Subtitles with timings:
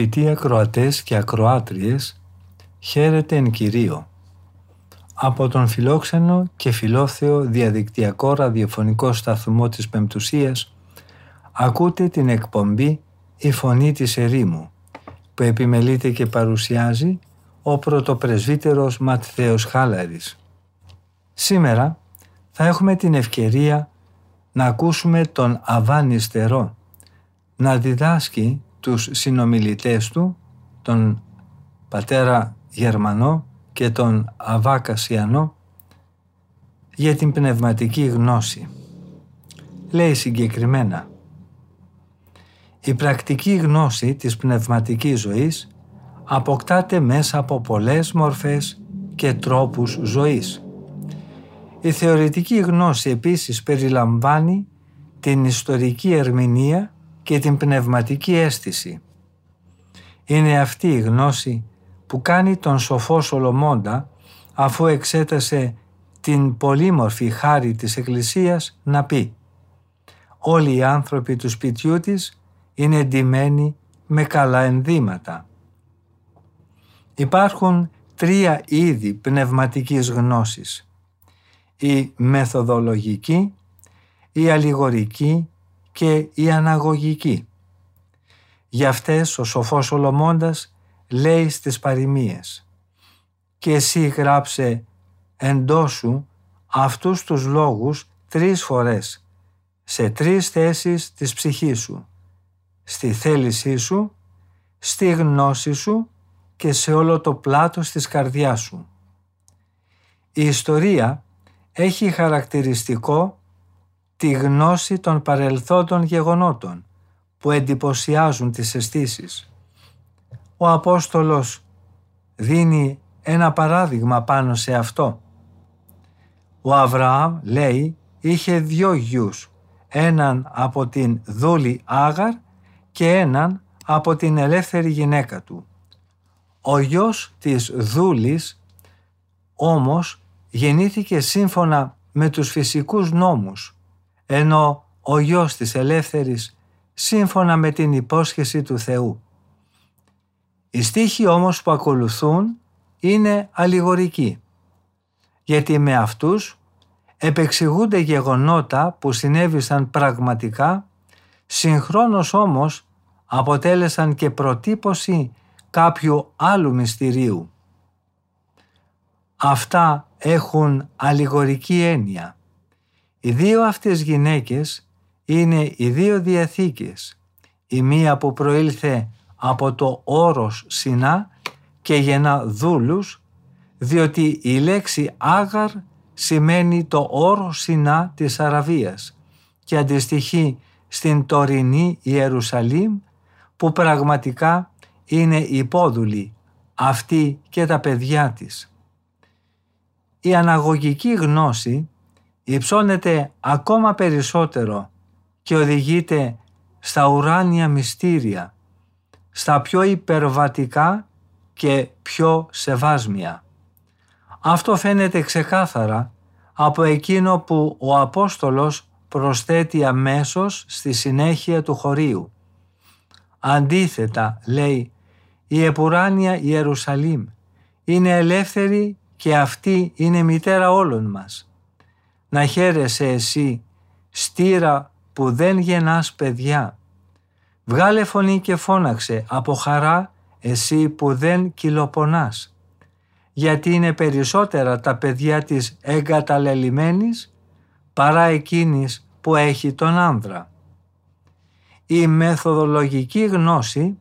[0.00, 2.20] Αγαπητοί ακροατές και ακροάτριες,
[2.78, 4.08] χαίρετε εν Κυρίω.
[5.14, 10.74] Από τον φιλόξενο και φιλόθεο διαδικτυακό ραδιοφωνικό σταθμό της Πεμπτουσίας
[11.52, 13.00] ακούτε την εκπομπή
[13.36, 14.70] «Η Φωνή της Ερήμου»
[15.34, 17.18] που επιμελείται και παρουσιάζει
[17.62, 20.38] ο πρωτοπρεσβύτερος Ματθαίος Χάλαρης.
[21.34, 21.98] Σήμερα
[22.50, 23.90] θα έχουμε την ευκαιρία
[24.52, 26.76] να ακούσουμε τον Αβάνι Στερό
[27.56, 30.36] να διδάσκει τους συνομιλητές του,
[30.82, 31.22] τον
[31.88, 35.54] πατέρα Γερμανό και τον Αβάκασιανό,
[36.94, 38.68] για την πνευματική γνώση.
[39.90, 41.08] Λέει συγκεκριμένα
[42.80, 45.68] «Η πρακτική γνώση της πνευματικής ζωής
[46.24, 48.80] αποκτάται μέσα από πολλές μορφές
[49.14, 50.62] και τρόπους ζωής.
[51.80, 54.66] Η θεωρητική γνώση επίσης περιλαμβάνει
[55.20, 56.92] την ιστορική ερμηνεία
[57.22, 59.00] και την πνευματική αίσθηση.
[60.24, 61.64] Είναι αυτή η γνώση
[62.06, 64.08] που κάνει τον σοφό Σολομώντα
[64.54, 65.74] αφού εξέτασε
[66.20, 69.34] την πολύμορφη χάρη της Εκκλησίας να πει
[70.38, 72.40] «Όλοι οι άνθρωποι του σπιτιού της
[72.74, 73.76] είναι εντυμένοι
[74.06, 75.46] με καλά ενδύματα».
[77.14, 80.88] Υπάρχουν τρία είδη πνευματικής γνώσης.
[81.76, 83.54] Η μεθοδολογική,
[84.32, 85.48] η αλληγορική
[85.92, 87.48] και η αναγωγική.
[88.68, 90.74] Για αυτές ο σοφός Σολομώντας
[91.08, 92.66] λέει στις παροιμίες
[93.58, 94.84] «Και εσύ γράψε
[95.36, 96.28] εντός σου
[96.66, 99.24] αυτούς τους λόγους τρεις φορές,
[99.84, 102.06] σε τρεις θέσεις της ψυχής σου,
[102.84, 104.14] στη θέλησή σου,
[104.78, 106.08] στη γνώση σου
[106.56, 108.86] και σε όλο το πλάτος της καρδιάς σου.
[110.32, 111.24] Η ιστορία
[111.72, 113.39] έχει χαρακτηριστικό
[114.20, 116.84] τη γνώση των παρελθόντων γεγονότων
[117.38, 119.52] που εντυπωσιάζουν τις αισθήσεις.
[120.56, 121.62] Ο Απόστολος
[122.36, 125.20] δίνει ένα παράδειγμα πάνω σε αυτό.
[126.62, 129.50] Ο Αβραάμ λέει είχε δυο γιους,
[129.88, 132.32] έναν από την δούλη Άγαρ
[132.92, 135.66] και έναν από την ελεύθερη γυναίκα του.
[136.60, 138.60] Ο γιος της δούλης
[139.54, 143.74] όμως γεννήθηκε σύμφωνα με τους φυσικούς νόμους
[144.32, 146.56] ενώ ο γιος της ελεύθερης
[146.94, 149.22] σύμφωνα με την υπόσχεση του Θεού.
[150.70, 152.56] Οι στίχοι όμως που ακολουθούν
[153.00, 154.40] είναι αλληγορικοί,
[155.44, 156.58] γιατί με αυτούς
[157.16, 160.86] επεξηγούνται γεγονότα που συνέβησαν πραγματικά,
[161.46, 162.86] συγχρόνως όμως
[163.26, 165.32] αποτέλεσαν και προτύπωση
[165.70, 167.50] κάποιου άλλου μυστηρίου.
[169.36, 172.34] Αυτά έχουν αλληγορική έννοια
[173.20, 174.88] οι δύο αυτές γυναίκες
[175.24, 177.18] είναι οι δύο διαθήκες.
[177.66, 181.30] Η μία που προήλθε από το όρος Σινά
[181.82, 183.22] και γεννά δούλους,
[183.78, 185.70] διότι η λέξη Άγαρ
[186.14, 189.18] σημαίνει το όρος Σινά της Αραβίας
[189.64, 192.98] και αντιστοιχεί στην τωρινή Ιερουσαλήμ
[193.56, 194.70] που πραγματικά
[195.04, 196.32] είναι υπόδουλη
[196.74, 198.72] αυτή και τα παιδιά της.
[200.20, 201.88] Η αναγωγική γνώση
[202.54, 204.90] υψώνεται ακόμα περισσότερο
[205.42, 206.36] και οδηγείται
[206.78, 208.54] στα ουράνια μυστήρια,
[209.30, 211.06] στα πιο υπερβατικά
[211.52, 213.44] και πιο σεβάσμια.
[214.40, 216.12] Αυτό φαίνεται ξεκάθαρα
[216.52, 222.32] από εκείνο που ο Απόστολος προσθέτει αμέσως στη συνέχεια του χωρίου.
[223.38, 224.92] Αντίθετα, λέει,
[225.46, 227.24] η επουράνια Ιερουσαλήμ
[227.84, 231.49] είναι ελεύθερη και αυτή είναι μητέρα όλων μας
[232.30, 233.62] να χαίρεσαι εσύ,
[234.10, 236.78] στήρα που δεν γεννάς παιδιά.
[237.64, 242.54] Βγάλε φωνή και φώναξε από χαρά εσύ που δεν κυλοπονάς.
[243.32, 247.34] Γιατί είναι περισσότερα τα παιδιά της εγκαταλελειμμένης
[247.92, 250.50] παρά εκείνης που έχει τον άνδρα.
[251.86, 253.98] Η μεθοδολογική γνώση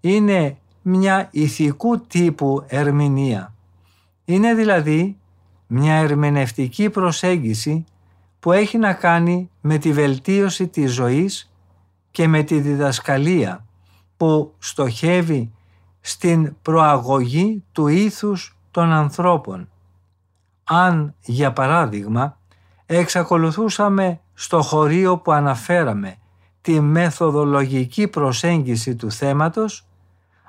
[0.00, 3.54] είναι μια ηθικού τύπου ερμηνεία.
[4.24, 5.16] Είναι δηλαδή
[5.66, 7.84] μια ερμηνευτική προσέγγιση
[8.40, 11.50] που έχει να κάνει με τη βελτίωση της ζωής
[12.10, 13.64] και με τη διδασκαλία
[14.16, 15.52] που στοχεύει
[16.00, 19.68] στην προαγωγή του ήθους των ανθρώπων.
[20.64, 22.38] Αν, για παράδειγμα,
[22.86, 26.16] εξακολουθούσαμε στο χωρίο που αναφέραμε
[26.60, 29.86] τη μεθοδολογική προσέγγιση του θέματος,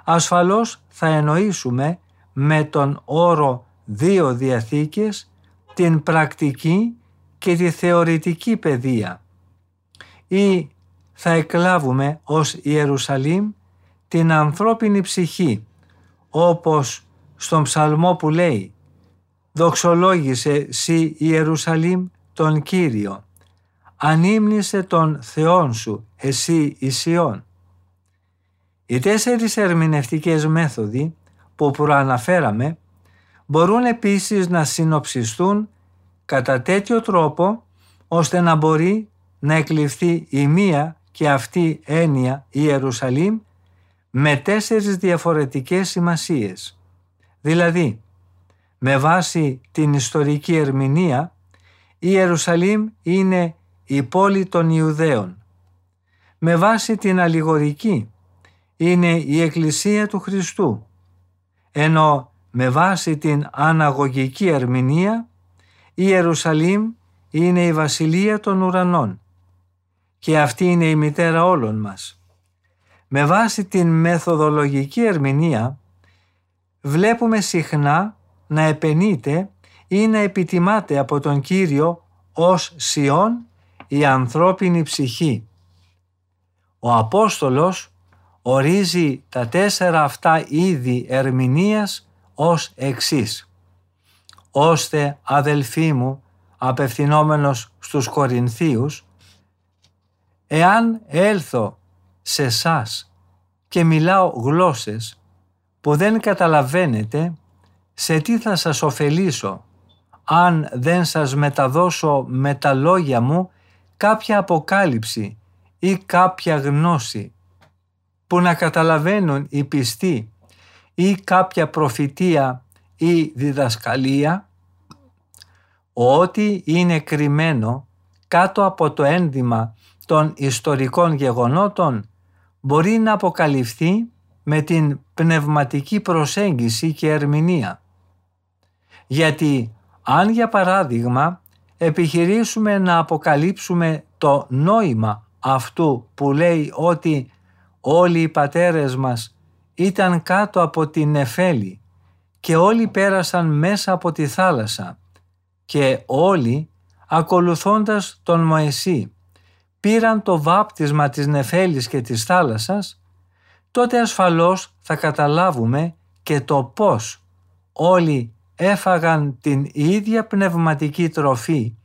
[0.03, 1.99] ασφαλώς θα εννοήσουμε
[2.33, 5.31] με τον όρο δύο διαθήκες
[5.73, 6.95] την πρακτική
[7.37, 9.21] και τη θεωρητική παιδεία
[10.27, 10.69] ή
[11.13, 13.51] θα εκλάβουμε ως Ιερουσαλήμ
[14.07, 15.65] την ανθρώπινη ψυχή
[16.29, 17.05] όπως
[17.35, 18.73] στον ψαλμό που λέει
[19.51, 23.23] «Δοξολόγησε σύ Ιερουσαλήμ τον Κύριο,
[23.95, 27.45] ανήμνησε τον Θεόν σου εσύ Ισιών».
[28.85, 31.15] Οι τέσσερις ερμηνευτικές μέθοδοι
[31.55, 32.77] που προαναφέραμε
[33.47, 35.69] μπορούν επίσης να συνοψιστούν
[36.25, 37.63] κατά τέτοιο τρόπο
[38.07, 39.09] ώστε να μπορεί
[39.39, 43.39] να εκλειφθεί η μία και αυτή έννοια Ιερουσαλήμ
[44.09, 46.79] με τέσσερις διαφορετικές σημασίες.
[47.41, 48.01] Δηλαδή,
[48.77, 51.31] με βάση την ιστορική ερμηνεία,
[51.99, 53.55] η Ιερουσαλήμ είναι
[53.85, 55.37] η πόλη των Ιουδαίων.
[56.37, 58.11] Με βάση την αλληγορική,
[58.77, 60.85] είναι η Εκκλησία του Χριστού,
[61.71, 65.27] ενώ με βάση την αναγωγική ερμηνεία,
[65.93, 66.91] η Ιερουσαλήμ
[67.29, 69.19] είναι η Βασιλεία των Ουρανών
[70.19, 72.21] και αυτή είναι η μητέρα όλων μας.
[73.07, 75.79] Με βάση την μεθοδολογική ερμηνεία
[76.81, 78.17] βλέπουμε συχνά
[78.47, 79.49] να επενείται
[79.87, 82.03] ή να επιτιμάται από τον Κύριο
[82.33, 83.37] ως Σιών
[83.87, 85.47] η ανθρώπινη ψυχή.
[86.79, 87.91] Ο Απόστολος
[88.41, 92.06] ορίζει τα τέσσερα αυτά είδη ερμηνείας
[92.39, 93.49] ως εξής.
[94.51, 96.23] «Ώστε αδελφοί μου,
[96.57, 99.05] απευθυνόμενος στους Κορινθίους,
[100.47, 101.77] εάν έλθω
[102.21, 102.85] σε εσά
[103.67, 105.19] και μιλάω γλώσσες
[105.81, 107.33] που δεν καταλαβαίνετε,
[107.93, 109.63] σε τι θα σας ωφελήσω
[110.23, 113.49] αν δεν σας μεταδώσω με τα λόγια μου
[113.97, 115.37] κάποια αποκάλυψη
[115.79, 117.33] ή κάποια γνώση
[118.27, 120.31] που να καταλαβαίνουν οι πιστοί
[120.99, 122.63] ή κάποια προφητεία
[122.95, 124.49] ή διδασκαλία,
[125.93, 127.87] ό,τι είναι κρυμμένο
[128.27, 132.09] κάτω από το ένδυμα των ιστορικών γεγονότων
[132.59, 134.05] μπορεί να αποκαλυφθεί
[134.43, 137.81] με την πνευματική προσέγγιση και ερμηνεία.
[139.07, 141.41] Γιατί αν για παράδειγμα
[141.77, 147.31] επιχειρήσουμε να αποκαλύψουμε το νόημα αυτού που λέει ότι
[147.81, 149.36] όλοι οι πατέρες μας
[149.77, 151.81] ήταν κάτω από την Νεφέλη
[152.39, 154.99] και όλοι πέρασαν μέσα από τη θάλασσα
[155.65, 156.69] και όλοι
[157.07, 159.11] ακολουθώντας τον Μωυσή
[159.79, 163.01] πήραν το βάπτισμα της νεφέλης και της θάλασσας,
[163.71, 167.23] τότε ασφαλώς θα καταλάβουμε και το πώς
[167.71, 171.75] όλοι έφαγαν την ίδια πνευματική τροφή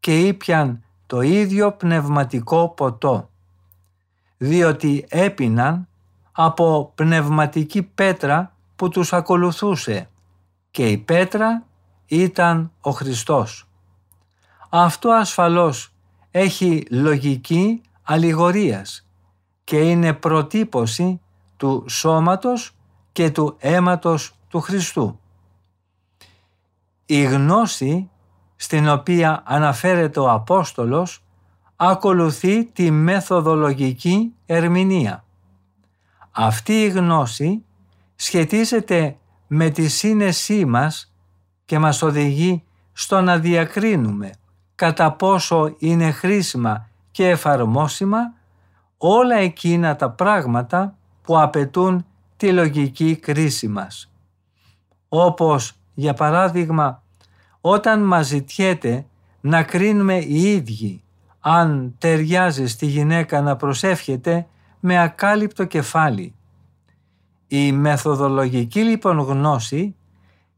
[0.00, 3.30] και ήπιαν το ίδιο πνευματικό ποτό,
[4.36, 5.88] διότι έπιναν
[6.36, 10.08] από πνευματική πέτρα που τους ακολουθούσε
[10.70, 11.64] και η πέτρα
[12.06, 13.68] ήταν ο Χριστός.
[14.70, 15.92] Αυτό ασφαλώς
[16.30, 19.06] έχει λογική αλληγορίας
[19.64, 21.20] και είναι προτύπωση
[21.56, 22.74] του σώματος
[23.12, 25.18] και του αίματος του Χριστού.
[27.06, 28.10] Η γνώση
[28.56, 31.22] στην οποία αναφέρεται ο Απόστολος
[31.76, 35.24] ακολουθεί τη μεθοδολογική ερμηνεία.
[36.36, 37.64] Αυτή η γνώση
[38.14, 41.14] σχετίζεται με τη σύνεσή μας
[41.64, 42.62] και μας οδηγεί
[42.92, 44.30] στο να διακρίνουμε
[44.74, 48.18] κατά πόσο είναι χρήσιμα και εφαρμόσιμα
[48.96, 54.12] όλα εκείνα τα πράγματα που απαιτούν τη λογική κρίση μας.
[55.08, 57.02] Όπως για παράδειγμα
[57.60, 59.06] όταν μας ζητιέται
[59.40, 61.02] να κρίνουμε οι ίδιοι
[61.40, 64.46] αν ταιριάζει στη γυναίκα να προσεύχεται
[64.86, 66.34] με ακάλυπτο κεφάλι.
[67.46, 69.96] Η μεθοδολογική λοιπόν γνώση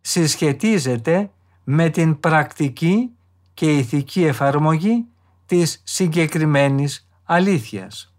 [0.00, 1.30] συσχετίζεται
[1.64, 3.11] με την πρακτική
[3.54, 5.04] και ηθική εφαρμογή
[5.47, 8.14] της συγκεκριμένης αλήθειας.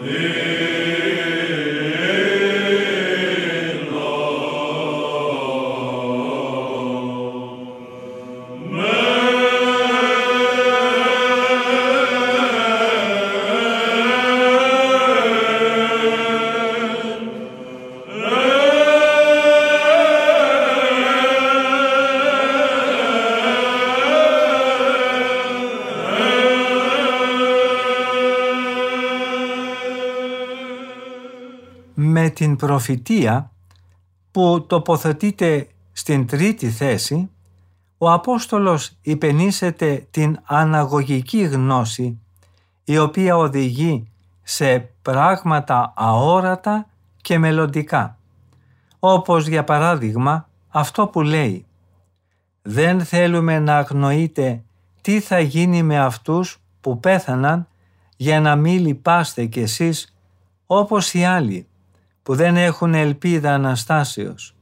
[0.00, 0.37] Amen.
[32.58, 33.50] Προφητεία
[34.30, 37.30] που τοποθετείται στην τρίτη θέση,
[37.98, 42.18] ο Απόστολος υπενήσεται την αναγωγική γνώση
[42.84, 44.10] η οποία οδηγεί
[44.42, 46.86] σε πράγματα αόρατα
[47.20, 48.18] και μελλοντικά.
[48.98, 51.66] Όπως για παράδειγμα αυτό που λέει
[52.62, 54.62] «Δεν θέλουμε να αγνοείτε
[55.00, 57.68] τι θα γίνει με αυτούς που πέθαναν
[58.16, 60.14] για να μην λυπάστε κι εσείς
[60.66, 61.66] όπως οι άλλοι
[62.28, 64.54] που δεν έχουν ελπίδα Αναστάσεως.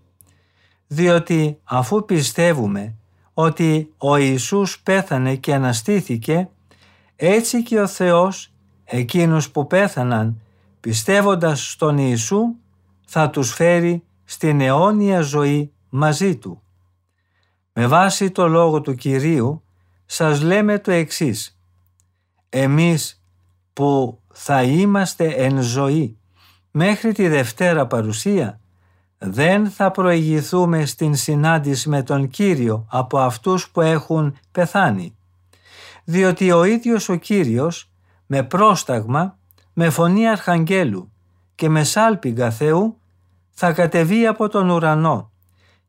[0.86, 2.94] Διότι αφού πιστεύουμε
[3.34, 6.48] ότι ο Ιησούς πέθανε και αναστήθηκε,
[7.16, 8.52] έτσι και ο Θεός
[8.84, 10.40] εκείνους που πέθαναν
[10.80, 12.42] πιστεύοντας στον Ιησού
[13.06, 16.62] θα τους φέρει στην αιώνια ζωή μαζί Του.
[17.72, 19.62] Με βάση το λόγο του Κυρίου
[20.04, 21.58] σας λέμε το εξής.
[22.48, 23.22] Εμείς
[23.72, 26.15] που θα είμαστε εν ζωή
[26.78, 28.60] μέχρι τη Δευτέρα παρουσία
[29.18, 35.16] δεν θα προηγηθούμε στην συνάντηση με τον Κύριο από αυτούς που έχουν πεθάνει.
[36.04, 37.90] Διότι ο ίδιος ο Κύριος
[38.26, 39.38] με πρόσταγμα,
[39.72, 41.12] με φωνή αρχαγγέλου
[41.54, 43.00] και με σάλπιγγα Θεού
[43.50, 45.30] θα κατεβεί από τον ουρανό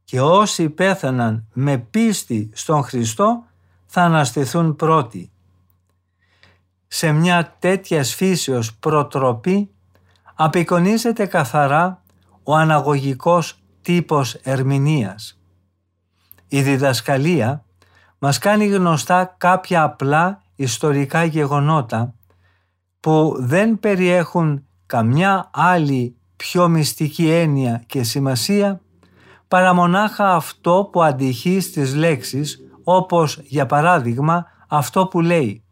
[0.04, 3.44] και όσοι πέθαναν με πίστη στον Χριστό
[3.86, 5.32] θα αναστηθούν πρώτοι.
[6.88, 9.72] Σε μια τέτοιας φύσεως προτροπή
[10.40, 12.02] απεικονίζεται καθαρά
[12.44, 15.40] ο αναγωγικός τύπος ερμηνείας.
[16.48, 17.64] Η διδασκαλία
[18.18, 22.14] μας κάνει γνωστά κάποια απλά ιστορικά γεγονότα
[23.00, 28.82] που δεν περιέχουν καμιά άλλη πιο μυστική έννοια και σημασία
[29.48, 35.64] παρά μονάχα αυτό που αντιχεί στις λέξεις όπως για παράδειγμα αυτό που λέει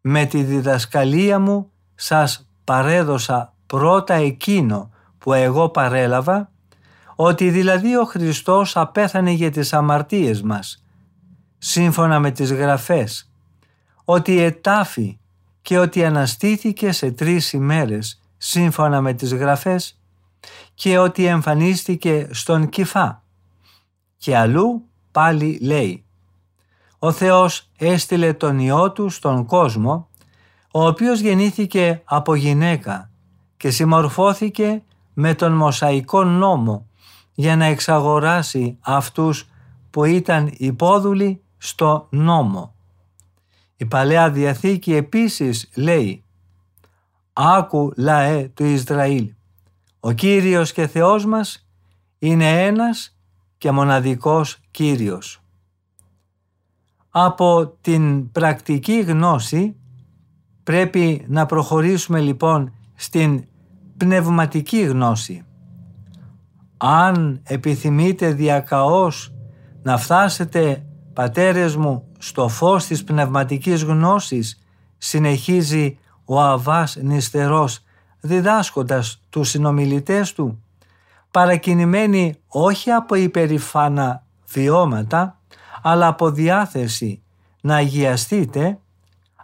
[0.00, 6.50] «Με τη διδασκαλία μου σας παρέδωσα πρώτα εκείνο που εγώ παρέλαβα,
[7.16, 10.84] ότι δηλαδή ο Χριστός απέθανε για τις αμαρτίες μας,
[11.58, 13.30] σύμφωνα με τις γραφές,
[14.04, 15.18] ότι ετάφη
[15.62, 19.98] και ότι αναστήθηκε σε τρεις ημέρες, σύμφωνα με τις γραφές,
[20.74, 23.22] και ότι εμφανίστηκε στον Κυφά.
[24.16, 26.04] Και αλλού πάλι λέει
[26.98, 30.08] «Ο Θεός έστειλε τον Υιό Του στον κόσμο,
[30.70, 33.10] ο οποίος γεννήθηκε από γυναίκα
[33.56, 34.82] και συμμορφώθηκε
[35.14, 36.86] με τον Μοσαϊκό νόμο
[37.34, 39.48] για να εξαγοράσει αυτούς
[39.90, 42.74] που ήταν υπόδουλοι στο νόμο.
[43.76, 46.24] Η Παλαιά Διαθήκη επίσης λέει
[47.32, 49.32] «Άκου λαέ του Ισραήλ,
[50.00, 51.66] ο Κύριος και Θεός μας
[52.18, 53.16] είναι ένας
[53.58, 55.40] και μοναδικός Κύριος».
[57.10, 59.76] Από την πρακτική γνώση
[60.62, 63.44] πρέπει να προχωρήσουμε λοιπόν στην
[63.96, 65.44] πνευματική γνώση.
[66.76, 69.32] Αν επιθυμείτε διακαώς
[69.82, 74.62] να φτάσετε πατέρες μου στο φως της πνευματικής γνώσης
[74.98, 77.84] συνεχίζει ο Αβάς Νηστερός
[78.20, 80.62] διδάσκοντας τους συνομιλητές του
[81.30, 85.40] παρακινημένοι όχι από υπερηφάνα βιώματα
[85.82, 87.22] αλλά από διάθεση
[87.60, 88.78] να αγιαστείτε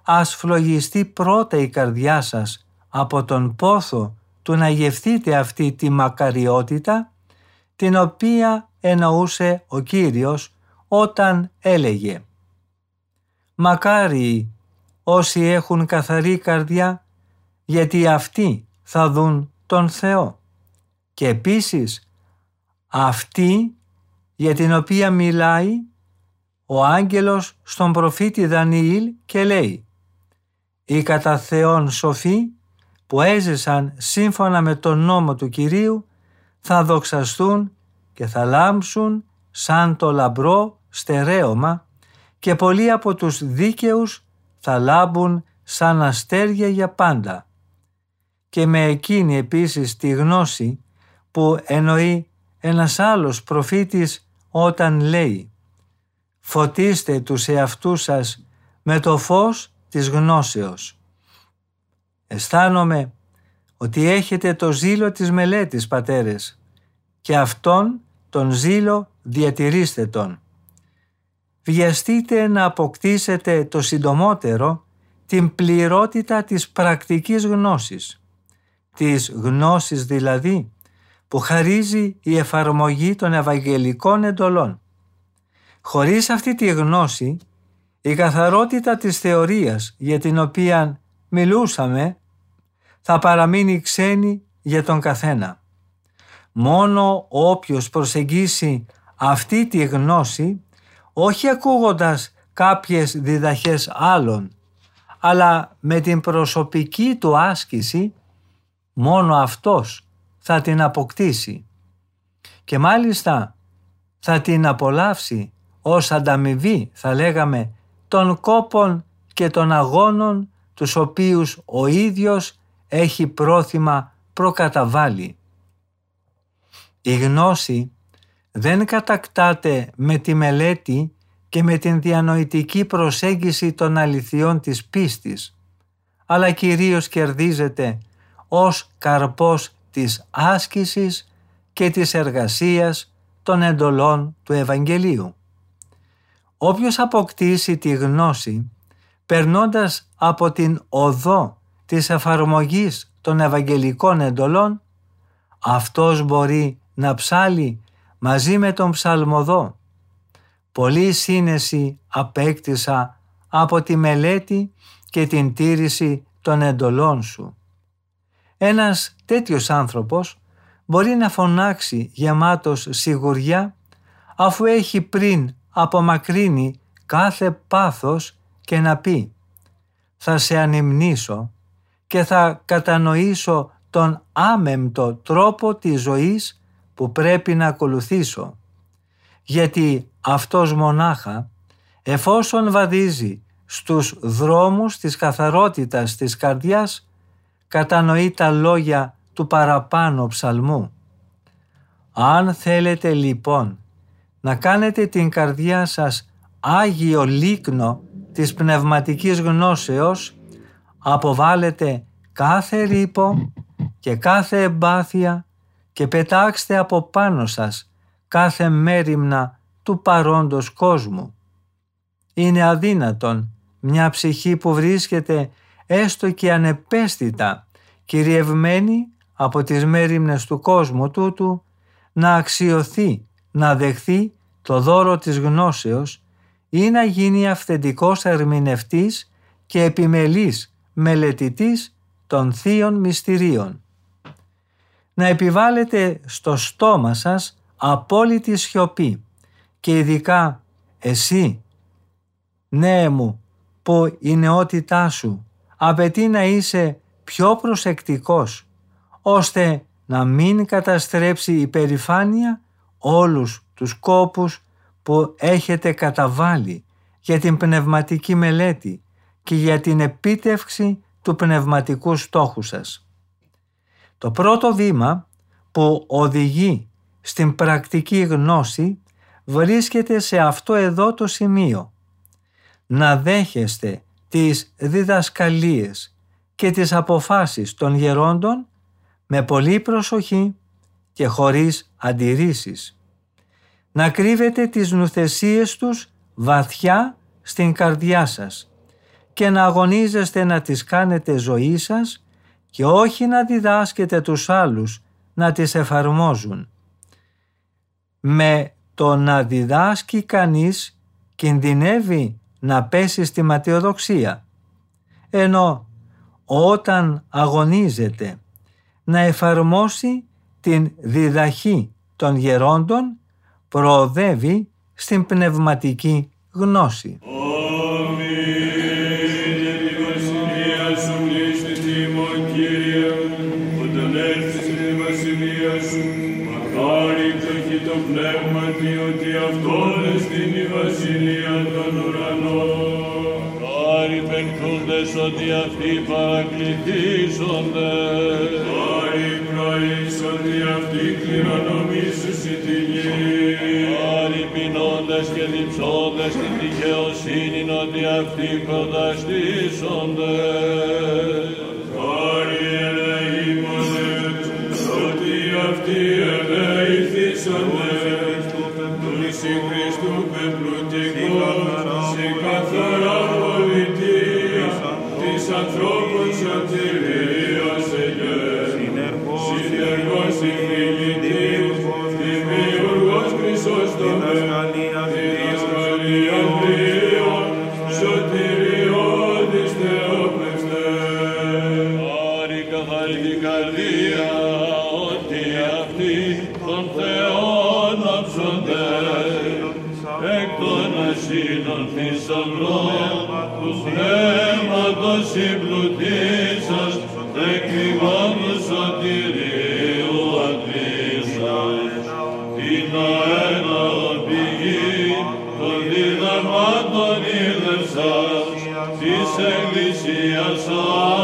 [0.03, 2.62] ας φλογιστεί πρώτα η καρδιά σας
[2.95, 7.13] από τον πόθο του να γευτείτε αυτή τη μακαριότητα
[7.77, 10.55] την οποία εννοούσε ο Κύριος
[10.89, 12.23] όταν έλεγε
[13.55, 14.53] «Μακάριοι
[15.03, 17.05] όσοι έχουν καθαρή καρδιά
[17.65, 20.39] γιατί αυτοί θα δουν τον Θεό»
[21.15, 22.09] και επίσης
[22.87, 23.75] αυτή
[24.37, 25.71] για την οποία μιλάει
[26.67, 29.85] ο άγγελος στον προφήτη Δανιήλ και λέει
[30.85, 32.51] «Οι κατά Θεόν σοφοί
[33.13, 36.07] που έζησαν σύμφωνα με τον νόμο του Κυρίου
[36.61, 37.73] θα δοξαστούν
[38.13, 41.87] και θα λάμψουν σαν το λαμπρό στερέωμα
[42.39, 44.25] και πολλοί από τους δίκαιους
[44.59, 47.47] θα λάμπουν σαν αστέρια για πάντα.
[48.49, 50.85] Και με εκείνη επίσης τη γνώση
[51.31, 55.51] που εννοεί ένας άλλος προφήτης όταν λέει
[56.41, 58.47] «Φωτίστε τους εαυτούς σας
[58.83, 61.02] με το φως της γνώσεως».
[62.35, 63.13] Αισθάνομαι
[63.77, 66.61] ότι έχετε το ζήλο της μελέτης, πατέρες,
[67.21, 70.41] και αυτόν τον ζήλο διατηρήστε τον.
[71.63, 74.85] Βιαστείτε να αποκτήσετε το συντομότερο
[75.27, 78.21] την πληρότητα της πρακτικής γνώσης,
[78.95, 80.71] της γνώσης δηλαδή
[81.29, 84.81] που χαρίζει η εφαρμογή των Ευαγγελικών εντολών.
[85.81, 87.37] Χωρίς αυτή τη γνώση,
[88.01, 92.17] η καθαρότητα της θεωρίας για την οποία μιλούσαμε
[93.03, 95.61] θα παραμείνει ξένη για τον καθένα.
[96.53, 98.87] Μόνο όποιος προσεγγίσει
[99.17, 100.63] αυτή τη γνώση,
[101.13, 104.51] όχι ακούγοντας κάποιες διδαχές άλλων,
[105.19, 108.15] αλλά με την προσωπική του άσκηση,
[108.93, 110.07] μόνο αυτός
[110.39, 111.67] θα την αποκτήσει.
[112.65, 113.55] Και μάλιστα
[114.19, 117.71] θα την απολαύσει ως ανταμοιβή, θα λέγαμε,
[118.09, 122.59] των κόπων και των αγώνων τους οποίους ο ίδιος
[122.95, 125.37] έχει πρόθυμα προκαταβάλει.
[127.01, 127.93] Η γνώση
[128.53, 131.13] δεν κατακτάται με τη μελέτη
[131.49, 135.57] και με την διανοητική προσέγγιση των αληθιών της πίστης,
[136.27, 137.99] αλλά κυρίως κερδίζεται
[138.49, 141.33] ως καρπός της άσκησης
[141.73, 145.35] και της εργασίας των εντολών του Ευαγγελίου.
[146.57, 148.71] Όποιος αποκτήσει τη γνώση,
[149.27, 151.62] περνώντας από την οδό
[151.93, 154.83] της εφαρμογής των Ευαγγελικών εντολών,
[155.59, 157.81] αυτός μπορεί να ψάλει
[158.19, 159.79] μαζί με τον ψαλμοδό.
[160.73, 164.73] Πολύ σύνεση απέκτησα από τη μελέτη
[165.11, 167.57] και την τήρηση των εντολών σου.
[168.59, 170.39] Ένας τέτοιος άνθρωπος
[170.85, 173.77] μπορεί να φωνάξει γεμάτος σιγουριά
[174.37, 179.33] αφού έχει πριν απομακρύνει κάθε πάθος και να πει
[180.17, 181.51] «Θα σε ανυμνήσω
[182.13, 186.63] και θα κατανοήσω τον άμεμπτο τρόπο της ζωής
[186.95, 188.57] που πρέπει να ακολουθήσω.
[189.43, 191.49] Γιατί αυτός μονάχα,
[192.03, 197.09] εφόσον βαδίζει στους δρόμους της καθαρότητας της καρδιάς,
[197.69, 200.93] κατανοεί τα λόγια του παραπάνω ψαλμού.
[202.13, 203.79] Αν θέλετε λοιπόν
[204.41, 206.29] να κάνετε την καρδιά σας
[206.61, 208.01] άγιο λίκνο
[208.33, 210.37] της πνευματικής γνώσεως,
[211.03, 213.53] αποβάλλετε κάθε ρήπο
[214.01, 215.47] και κάθε εμπάθεια
[215.93, 217.91] και πετάξτε από πάνω σας
[218.29, 221.35] κάθε μέρημνα του παρόντος κόσμου.
[222.35, 225.51] Είναι αδύνατον μια ψυχή που βρίσκεται
[225.87, 227.67] έστω και ανεπαίσθητα
[228.05, 231.63] κυριευμένη από τις μέρημνες του κόσμου τούτου
[232.13, 236.23] να αξιωθεί, να δεχθεί το δώρο της γνώσεως
[236.69, 239.31] ή να γίνει αυθεντικός ερμηνευτής
[239.67, 243.83] και επιμελής μελετητής των θείων μυστηρίων.
[245.15, 249.25] Να επιβάλλετε στο στόμα σας απόλυτη σιωπή
[249.81, 250.63] και ειδικά
[250.99, 251.63] εσύ,
[252.69, 253.43] νέε μου,
[253.83, 258.67] που η νεότητά σου απαιτεί να είσαι πιο προσεκτικός
[259.23, 262.61] ώστε να μην καταστρέψει η περηφάνεια
[262.99, 264.65] όλους τους κόπους
[265.03, 266.85] που έχετε καταβάλει
[267.21, 269.02] για την πνευματική μελέτη
[269.43, 273.07] και για την επίτευξη του πνευματικού στόχου σας.
[274.19, 275.29] Το πρώτο βήμα
[275.73, 276.89] που οδηγεί
[277.21, 278.99] στην πρακτική γνώση
[279.45, 281.93] βρίσκεται σε αυτό εδώ το σημείο.
[282.87, 286.17] Να δέχεστε τις διδασκαλίες
[286.55, 288.67] και τις αποφάσεις των γερόντων
[289.27, 290.55] με πολύ προσοχή
[291.13, 292.99] και χωρίς αντιρρήσεις.
[293.93, 298.72] Να κρύβετε τις νουθεσίες τους βαθιά στην καρδιά σας
[299.33, 302.25] και να αγωνίζεστε να τις κάνετε ζωή σας
[302.71, 305.03] και όχι να διδάσκετε τους άλλους
[305.35, 306.69] να τις εφαρμόζουν.
[308.21, 310.99] Με το να διδάσκει κανείς
[311.35, 314.45] κινδυνεύει να πέσει στη ματιοδοξία,
[315.31, 315.87] ενώ
[316.45, 318.39] όταν αγωνίζεται
[319.05, 320.25] να εφαρμόσει
[320.61, 323.17] την διδαχή των γερόντων
[323.69, 327.19] προοδεύει στην πνευματική γνώση.
[345.27, 347.93] Ότι αυτοί παρακληθίζονται.
[348.71, 353.11] Χάρη πρωίς ότι αυτοί κληρονομήσουσι τη γη.
[353.95, 360.35] Χάρη πεινώντες και διψώντες την δικαιοσύνη ότι αυτοί προταστήσονται.
[405.33, 406.95] συμπλουτίσας,
[407.35, 412.05] δε κοιμάμαι σωτηρίου αντίσας.
[412.57, 413.83] Την αένα
[414.27, 414.83] πηγή
[415.59, 418.47] των διδαγμάτων είδευσας,
[419.01, 421.22] της εκκλησίας σας,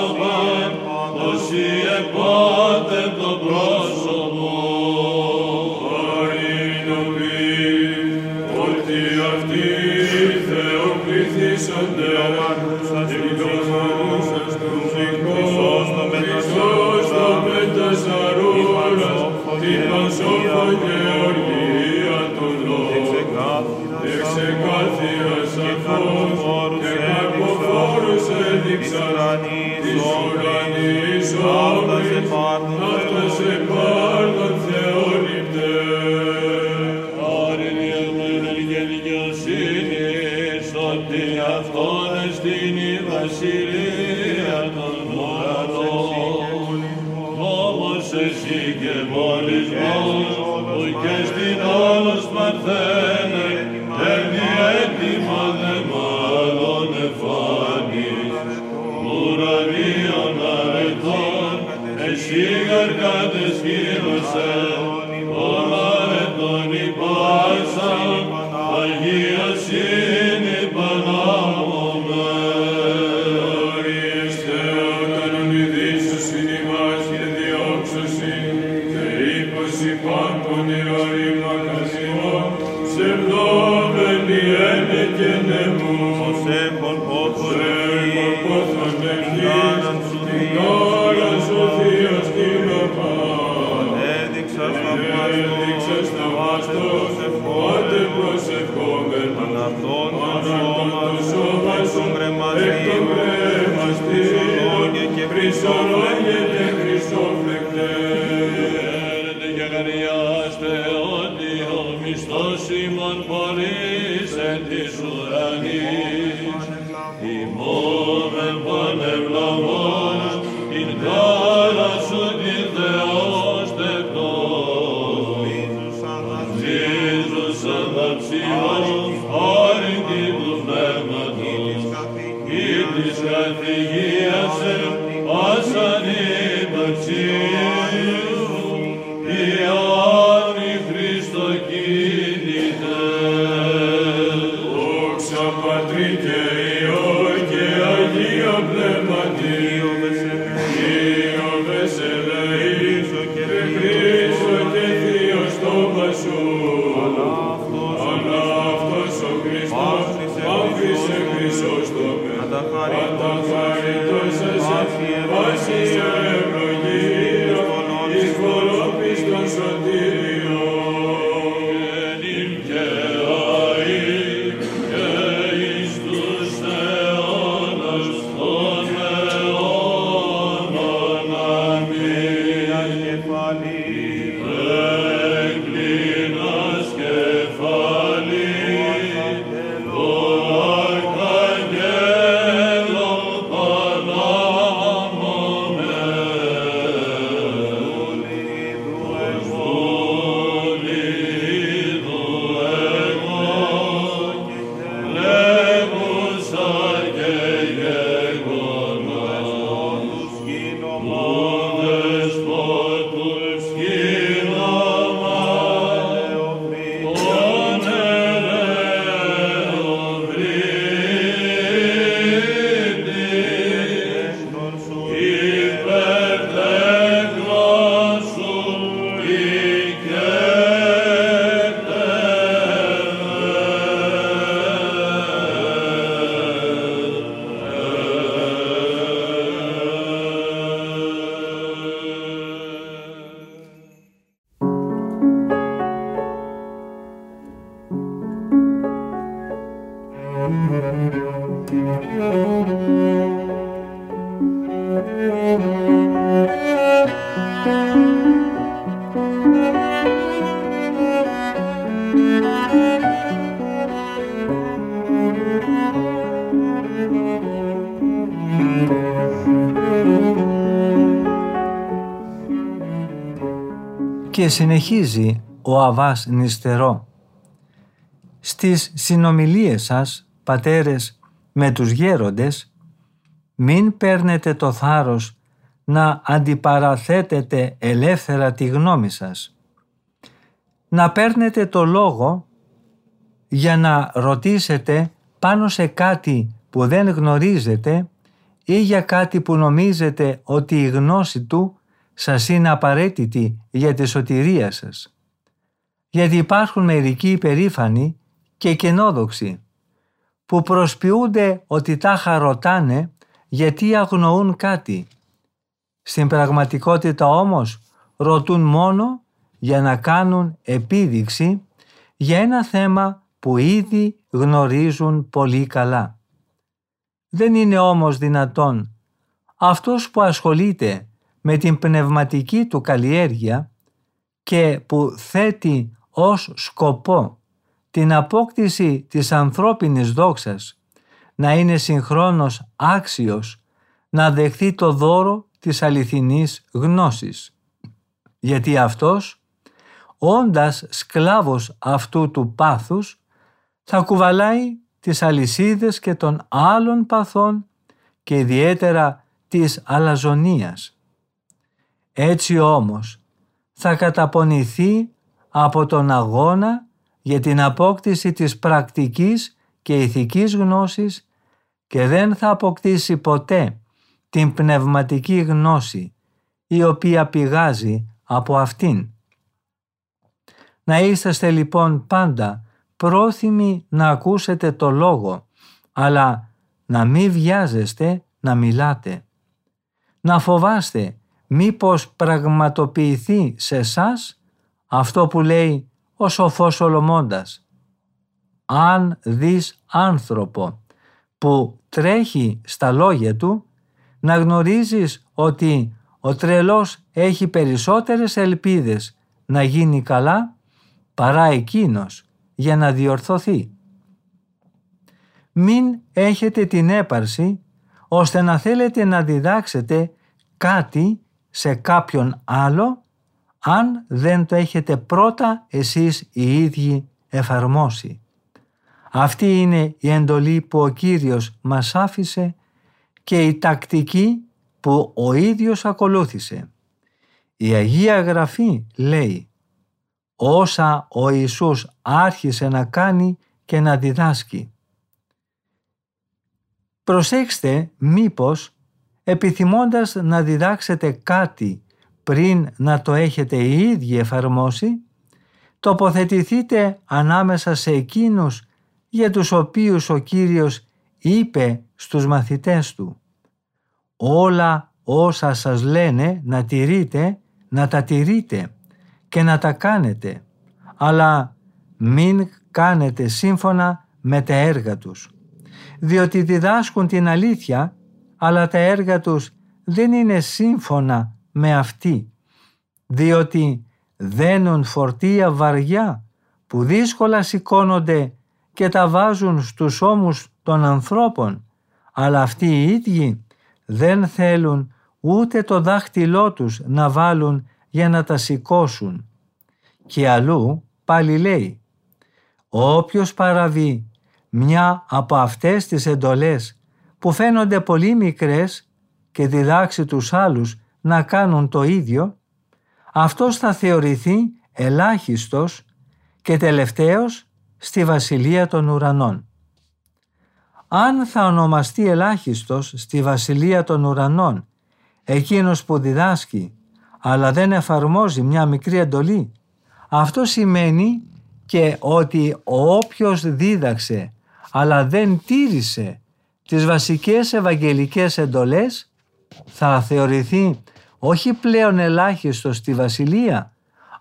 [274.49, 277.07] Και συνεχίζει ο Αβάς Νηστερό.
[278.41, 281.19] Στις συνομιλίες σας, πατέρες,
[281.53, 282.73] με τους γέροντες,
[283.55, 285.37] μην παίρνετε το θάρρος
[285.85, 289.57] να αντιπαραθέτετε ελεύθερα τη γνώμη σας.
[290.89, 292.47] Να παίρνετε το λόγο
[293.49, 298.09] για να ρωτήσετε πάνω σε κάτι που δεν γνωρίζετε
[298.65, 301.78] ή για κάτι που νομίζετε ότι η γνώση του
[302.21, 305.15] σας είναι απαραίτητη για τη σωτηρία σας.
[306.11, 308.19] Γιατί υπάρχουν μερικοί υπερήφανοι
[308.57, 309.63] και κενόδοξοι
[310.47, 313.11] που προσποιούνται ότι τα χαροτάνε
[313.49, 315.07] γιατί αγνοούν κάτι.
[316.03, 317.81] Στην πραγματικότητα όμως
[318.17, 319.23] ρωτούν μόνο
[319.59, 321.63] για να κάνουν επίδειξη
[322.17, 326.19] για ένα θέμα που ήδη γνωρίζουν πολύ καλά.
[327.29, 328.93] Δεν είναι όμως δυνατόν
[329.57, 331.08] αυτός που ασχολείται
[331.51, 333.71] με την πνευματική του καλλιέργεια
[334.43, 337.39] και που θέτει ως σκοπό
[337.91, 340.79] την απόκτηση της ανθρώπινης δόξας
[341.35, 343.63] να είναι συγχρόνως άξιος
[344.09, 347.55] να δεχθεί το δώρο της αληθινής γνώσης.
[348.39, 349.43] Γιατί αυτός,
[350.19, 353.21] όντας σκλάβος αυτού του πάθους,
[353.85, 357.67] θα κουβαλάει τις αλυσίδες και των άλλων παθών
[358.23, 360.98] και ιδιαίτερα της αλαζονίας.
[362.21, 363.21] Έτσι όμως
[363.73, 365.09] θα καταπονηθεί
[365.49, 366.87] από τον αγώνα
[367.23, 371.29] για την απόκτηση της πρακτικής και ηθικής γνώσης
[371.87, 373.81] και δεν θα αποκτήσει ποτέ
[374.29, 376.15] την πνευματική γνώση
[376.67, 379.09] η οποία πηγάζει από αυτήν.
[380.85, 382.65] Να είσαστε λοιπόν πάντα
[382.97, 385.47] πρόθυμοι να ακούσετε το λόγο,
[385.93, 386.51] αλλά
[386.87, 389.25] να μην βιάζεστε να μιλάτε.
[390.21, 391.19] Να φοβάστε
[391.49, 394.41] μήπως πραγματοποιηθεί σε εσάς
[394.87, 397.67] αυτό που λέει ο σοφός Σολομώντας.
[398.65, 400.83] Αν δεις άνθρωπο
[401.39, 403.65] που τρέχει στα λόγια του,
[404.21, 410.55] να γνωρίζεις ότι ο τρελός έχει περισσότερες ελπίδες να γίνει καλά
[411.15, 413.71] παρά εκείνος για να διορθωθεί.
[415.53, 417.61] Μην έχετε την έπαρση
[418.09, 420.11] ώστε να θέλετε να διδάξετε
[420.57, 423.03] κάτι σε κάποιον άλλο
[423.59, 428.21] αν δεν το έχετε πρώτα εσείς οι ίδιοι εφαρμόσει.
[429.11, 432.55] Αυτή είναι η εντολή που ο Κύριος μας άφησε
[433.25, 434.45] και η τακτική
[434.81, 436.71] που ο ίδιος ακολούθησε.
[437.57, 439.49] Η Αγία Γραφή λέει
[440.37, 444.73] όσα ο Ιησούς άρχισε να κάνει και να διδάσκει.
[447.05, 448.71] Προσέξτε μήπως
[449.31, 451.83] επιθυμώντας να διδάξετε κάτι
[452.23, 454.89] πριν να το έχετε οι ίδιοι εφαρμόσει,
[455.81, 458.63] τοποθετηθείτε ανάμεσα σε εκείνους
[459.09, 460.87] για τους οποίους ο Κύριος
[461.19, 463.21] είπε στους μαθητές Του.
[464.17, 467.39] «Όλα όσα σας λένε να τηρείτε,
[467.69, 468.69] να τα τηρείτε
[469.29, 470.43] και να τα κάνετε,
[470.97, 471.57] αλλά
[471.97, 475.31] μην κάνετε σύμφωνα με τα έργα τους,
[475.99, 477.93] διότι διδάσκουν την αλήθεια,
[478.39, 479.51] αλλά τα έργα τους
[479.85, 482.33] δεν είναι σύμφωνα με αυτή,
[483.07, 483.85] διότι
[484.17, 486.25] δένουν φορτία βαριά
[486.67, 488.33] που δύσκολα σηκώνονται
[488.73, 491.65] και τα βάζουν στους ώμους των ανθρώπων,
[492.13, 493.45] αλλά αυτοί οι ίδιοι
[493.85, 499.29] δεν θέλουν ούτε το δάχτυλό τους να βάλουν για να τα σηκώσουν.
[500.07, 501.81] Και αλλού πάλι λέει
[502.69, 504.07] «Όποιος παραβεί
[504.49, 506.78] μια από αυτές τις εντολές
[507.19, 508.89] που φαίνονται πολύ μικρές
[509.33, 512.37] και διδάξει τους άλλους να κάνουν το ίδιο,
[513.13, 514.37] αυτός θα θεωρηθεί
[514.73, 515.83] ελάχιστος
[516.43, 517.45] και τελευταίος
[517.77, 519.47] στη Βασιλεία των Ουρανών.
[520.89, 524.67] Αν θα ονομαστεί ελάχιστος στη Βασιλεία των Ουρανών
[525.25, 526.73] εκείνος που διδάσκει
[527.19, 529.53] αλλά δεν εφαρμόζει μια μικρή εντολή,
[530.09, 531.23] αυτό σημαίνει
[531.67, 534.33] και ότι ο όποιος δίδαξε
[534.71, 536.21] αλλά δεν τήρησε
[536.69, 539.13] τις βασικές ευαγγελικές εντολές
[539.67, 540.81] θα θεωρηθεί
[541.19, 543.73] όχι πλέον ελάχιστος στη βασιλεία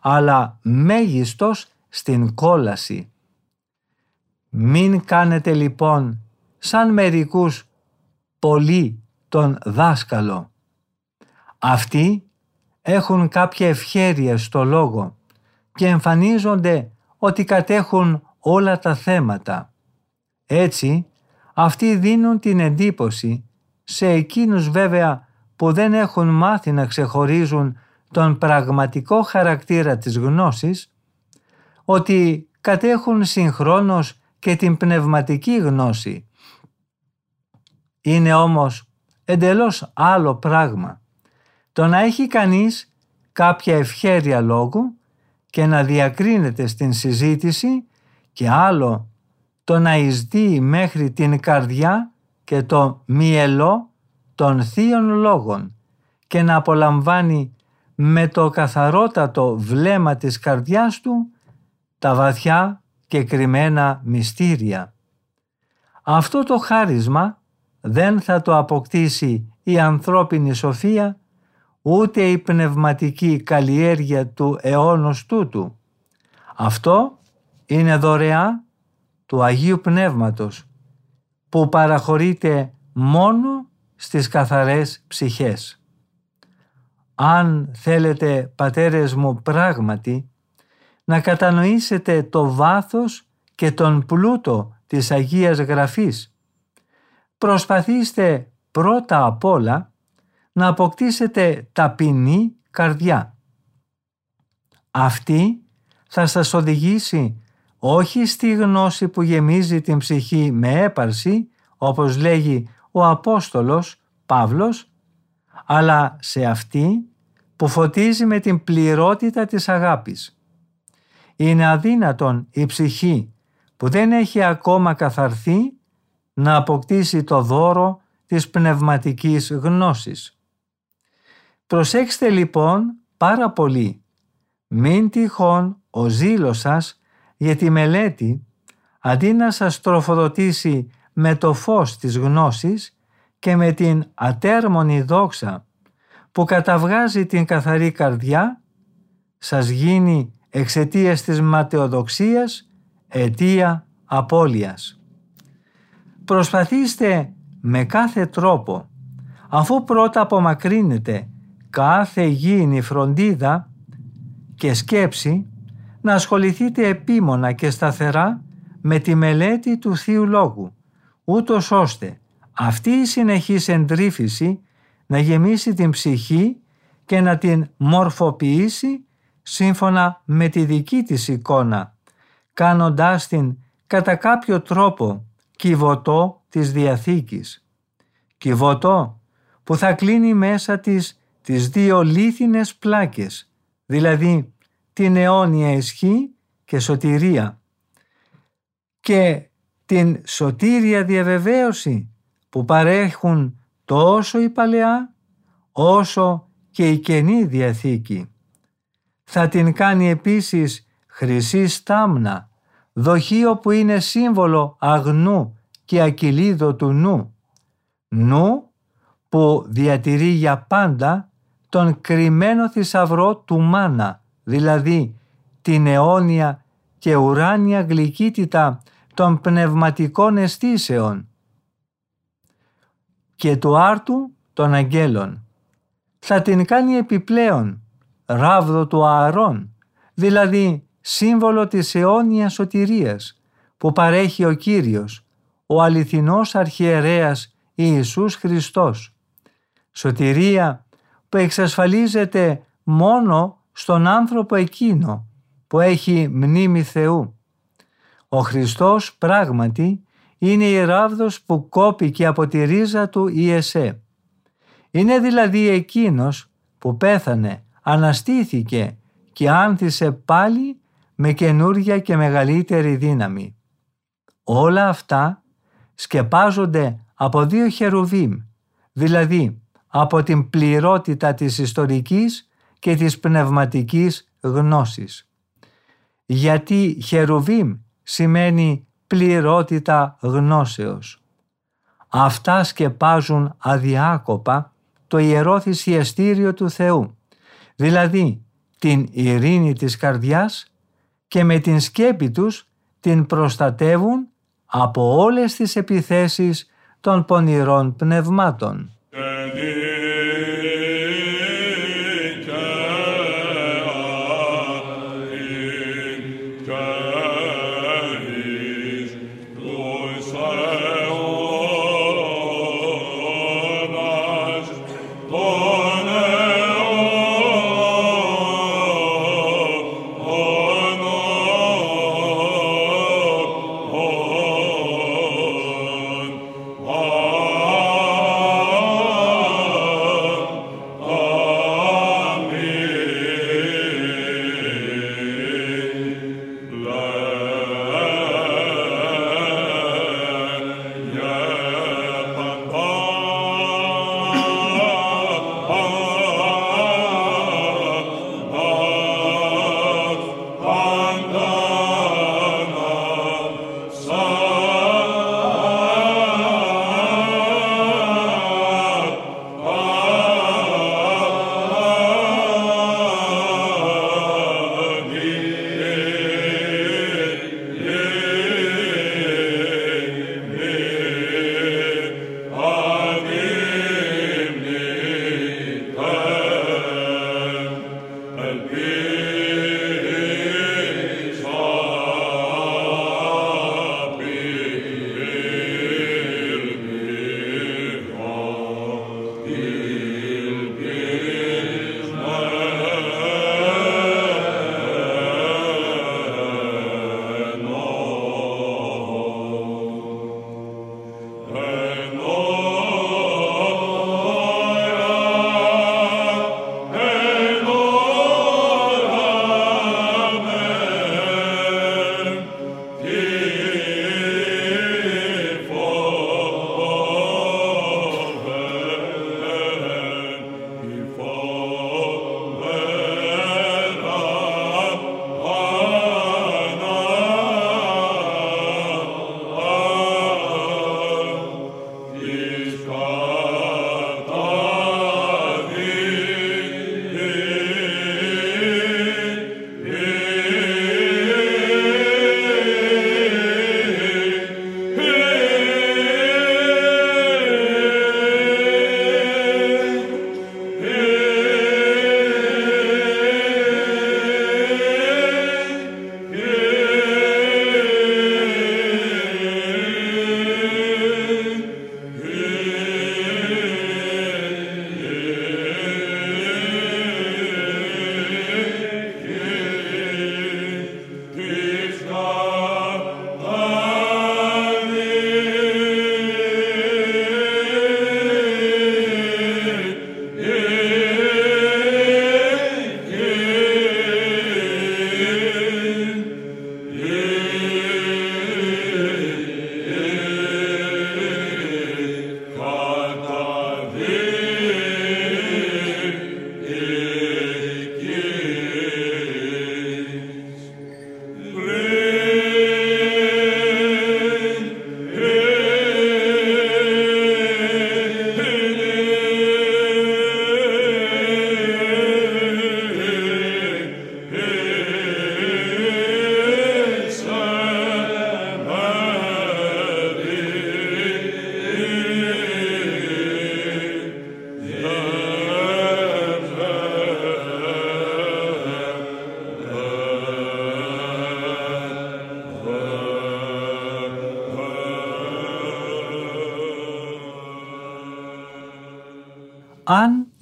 [0.01, 3.11] αλλά μέγιστος στην κόλαση.
[4.49, 6.19] Μην κάνετε λοιπόν
[6.57, 7.67] σαν μερικούς
[8.39, 10.51] πολύ τον δάσκαλο.
[11.57, 12.23] Αυτοί
[12.81, 15.15] έχουν κάποια ευχέρεια στο λόγο
[15.73, 19.73] και εμφανίζονται ότι κατέχουν όλα τα θέματα.
[20.45, 21.05] Έτσι,
[21.59, 23.49] αυτοί δίνουν την εντύπωση
[23.83, 27.77] σε εκείνους βέβαια που δεν έχουν μάθει να ξεχωρίζουν
[28.11, 30.93] τον πραγματικό χαρακτήρα της γνώσης
[31.85, 36.27] ότι κατέχουν συγχρόνως και την πνευματική γνώση.
[38.01, 38.89] Είναι όμως
[39.25, 41.01] εντελώς άλλο πράγμα.
[41.71, 42.93] Το να έχει κανείς
[43.31, 44.97] κάποια ευχέρεια λόγου
[45.49, 47.87] και να διακρίνεται στην συζήτηση
[48.33, 49.06] και άλλο
[49.67, 52.11] το να εισδύει μέχρι την καρδιά
[52.43, 53.89] και το μυελό
[54.35, 55.75] των θείων λόγων
[56.27, 57.55] και να απολαμβάνει
[57.95, 61.27] με το καθαρότατο βλέμμα της καρδιάς του
[61.99, 64.93] τα βαθιά και κρυμμένα μυστήρια.
[66.03, 67.41] Αυτό το χάρισμα
[67.81, 71.17] δεν θα το αποκτήσει η ανθρώπινη σοφία
[71.81, 75.77] ούτε η πνευματική καλλιέργεια του αιώνος τούτου.
[76.55, 77.17] Αυτό
[77.65, 78.65] είναι δωρεά
[79.27, 80.63] του Αγίου Πνεύματος
[81.49, 85.81] που παραχωρείται μόνο στις καθαρές ψυχές.
[87.15, 90.29] Αν θέλετε πατέρες μου πράγματι
[91.03, 96.35] να κατανοήσετε το βάθος και τον πλούτο της Αγίας Γραφής,
[97.37, 99.91] προσπαθήστε πρώτα απ' όλα
[100.51, 103.35] να αποκτήσετε ταπεινή καρδιά.
[104.91, 105.61] Αυτή
[106.09, 107.41] θα σας οδηγήσει
[107.79, 114.91] όχι στη γνώση που γεμίζει την ψυχή με έπαρση, όπως λέγει ο Απόστολος Παύλος,
[115.65, 117.09] αλλά σε αυτή
[117.55, 120.39] που φωτίζει με την πληρότητα της αγάπης.
[121.35, 123.33] Είναι αδύνατον η ψυχή
[123.77, 125.73] που δεν έχει ακόμα καθαρθεί
[126.33, 130.39] να αποκτήσει το δώρο της πνευματικής γνώσης.
[131.67, 134.01] Προσέξτε λοιπόν πάρα πολύ.
[134.67, 136.96] Μην τυχόν ο ζήλος σας
[137.37, 138.45] για τη μελέτη
[138.99, 142.97] αντί να σας τροφοδοτήσει με το φως της γνώσης
[143.39, 145.65] και με την ατέρμονη δόξα
[146.31, 148.61] που καταβγάζει την καθαρή καρδιά
[149.37, 152.69] σας γίνει εξαιτίας της ματαιοδοξίας
[153.07, 154.99] αιτία απώλειας.
[156.25, 158.89] Προσπαθήστε με κάθε τρόπο
[159.49, 161.27] αφού πρώτα απομακρύνετε
[161.69, 163.69] κάθε γήινη φροντίδα
[164.55, 165.47] και σκέψη
[166.01, 168.41] να ασχοληθείτε επίμονα και σταθερά
[168.81, 170.73] με τη μελέτη του Θείου Λόγου,
[171.23, 172.19] ούτως ώστε
[172.51, 174.59] αυτή η συνεχής εντρίφηση
[175.05, 176.57] να γεμίσει την ψυχή
[177.05, 179.05] και να την μορφοποιήσει
[179.41, 181.95] σύμφωνα με τη δική της εικόνα,
[182.53, 185.25] κάνοντάς την κατά κάποιο τρόπο
[185.55, 187.65] κυβωτό της Διαθήκης.
[188.37, 189.19] Κυβωτό
[189.63, 193.51] που θα κλείνει μέσα της τις δύο λίθινες πλάκες,
[193.85, 194.53] δηλαδή
[194.97, 196.29] την αιώνια ισχύ
[196.65, 197.61] και σωτηρία
[198.99, 199.49] και
[199.85, 202.09] την σωτήρια διαβεβαίωση
[202.49, 205.13] που παρέχουν τόσο η Παλαιά
[205.71, 208.29] όσο και η Καινή Διαθήκη.
[209.23, 212.49] Θα την κάνει επίσης χρυσή στάμνα,
[212.93, 217.35] δοχείο που είναι σύμβολο αγνού και ακυλίδο του νου.
[218.07, 218.69] Νου
[219.29, 221.29] που διατηρεί για πάντα
[221.69, 225.15] τον κρυμμένο θησαυρό του μάνα, δηλαδή
[225.61, 226.63] την αιώνια
[226.97, 228.81] και ουράνια γλυκύτητα
[229.13, 231.27] των πνευματικών αισθήσεων
[233.35, 235.45] και του άρτου των αγγέλων.
[236.19, 237.81] Θα την κάνει επιπλέον
[238.25, 239.75] ράβδο του ααρών,
[240.13, 243.41] δηλαδή σύμβολο της αιώνιας σωτηρίας
[243.77, 245.25] που παρέχει ο Κύριος,
[245.65, 249.15] ο αληθινός αρχιερέας Ιησούς Χριστός.
[249.91, 250.85] Σωτηρία
[251.29, 255.27] που εξασφαλίζεται μόνο στον άνθρωπο εκείνο
[255.67, 257.39] που έχει μνήμη Θεού.
[258.29, 260.03] Ο Χριστός πράγματι
[260.37, 264.01] είναι η ράβδος που κόπηκε από τη ρίζα του η ΕΣΕ.
[264.91, 268.97] Είναι δηλαδή εκείνος που πέθανε, αναστήθηκε
[269.33, 270.79] και άνθησε πάλι
[271.15, 273.55] με καινούρια και μεγαλύτερη δύναμη.
[274.43, 275.43] Όλα αυτά
[275.95, 278.37] σκεπάζονται από δύο χερουβίμ,
[278.91, 282.47] δηλαδή από την πληρότητα της ιστορικής
[282.79, 285.29] και της πνευματικής γνώσης.
[286.25, 287.73] Γιατί χερουβίμ
[288.03, 291.21] σημαίνει πληρότητα γνώσεως.
[292.07, 294.73] Αυτά σκεπάζουν αδιάκοπα
[295.07, 297.17] το ιερό θυσιαστήριο του Θεού,
[297.75, 298.41] δηλαδή
[298.79, 300.71] την ειρήνη της καρδιάς
[301.27, 302.67] και με την σκέπη τους
[302.99, 304.27] την προστατεύουν
[304.65, 308.91] από όλες τις επιθέσεις των πονηρών πνευμάτων.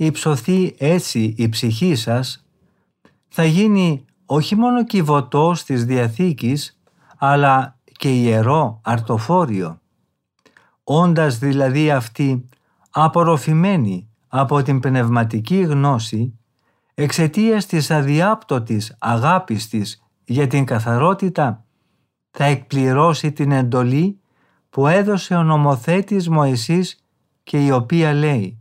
[0.06, 2.45] Υψωθεί έτσι η ψυχή σας,
[3.28, 6.80] θα γίνει όχι μόνο κυβωτός της Διαθήκης,
[7.18, 9.80] αλλά και ιερό αρτοφόριο.
[10.84, 12.49] Όντας δηλαδή αυτή
[12.89, 16.39] απορροφημένη από την πνευματική γνώση,
[16.93, 21.66] εξαιτίας της αδιάπτωτης αγάπης της για την καθαρότητα,
[22.32, 24.20] θα εκπληρώσει την εντολή
[24.70, 27.06] που έδωσε ο νομοθέτης Μωυσής
[27.43, 28.60] και η οποία λέει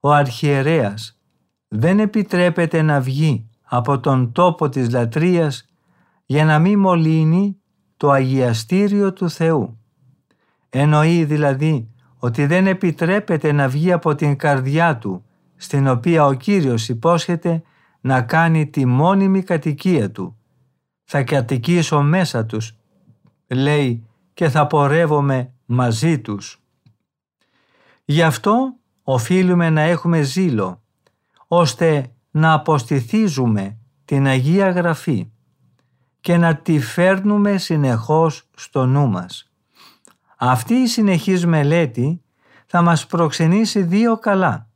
[0.00, 1.20] «Ο αρχιερέας
[1.68, 5.68] δεν επιτρέπεται να βγει από τον τόπο της λατρείας
[6.26, 7.60] για να μην μολύνει
[7.96, 9.78] το αγιαστήριο του Θεού».
[10.68, 15.24] Εννοεί δηλαδή ότι δεν επιτρέπεται να βγει από την καρδιά του
[15.56, 17.62] στην οποία ο Κύριος υπόσχεται
[18.00, 20.36] να κάνει τη μόνιμη κατοικία του.
[21.04, 22.76] Θα κατοικήσω μέσα τους,
[23.46, 26.62] λέει, και θα πορεύομαι μαζί τους.
[28.04, 30.82] Γι' αυτό οφείλουμε να έχουμε ζήλο,
[31.46, 35.30] ώστε να αποστηθίζουμε την Αγία Γραφή
[36.20, 39.52] και να τη φέρνουμε συνεχώς στο νου μας.
[40.36, 42.22] Αυτή η συνεχής μελέτη
[42.66, 44.68] θα μας προξενήσει δύο καλά.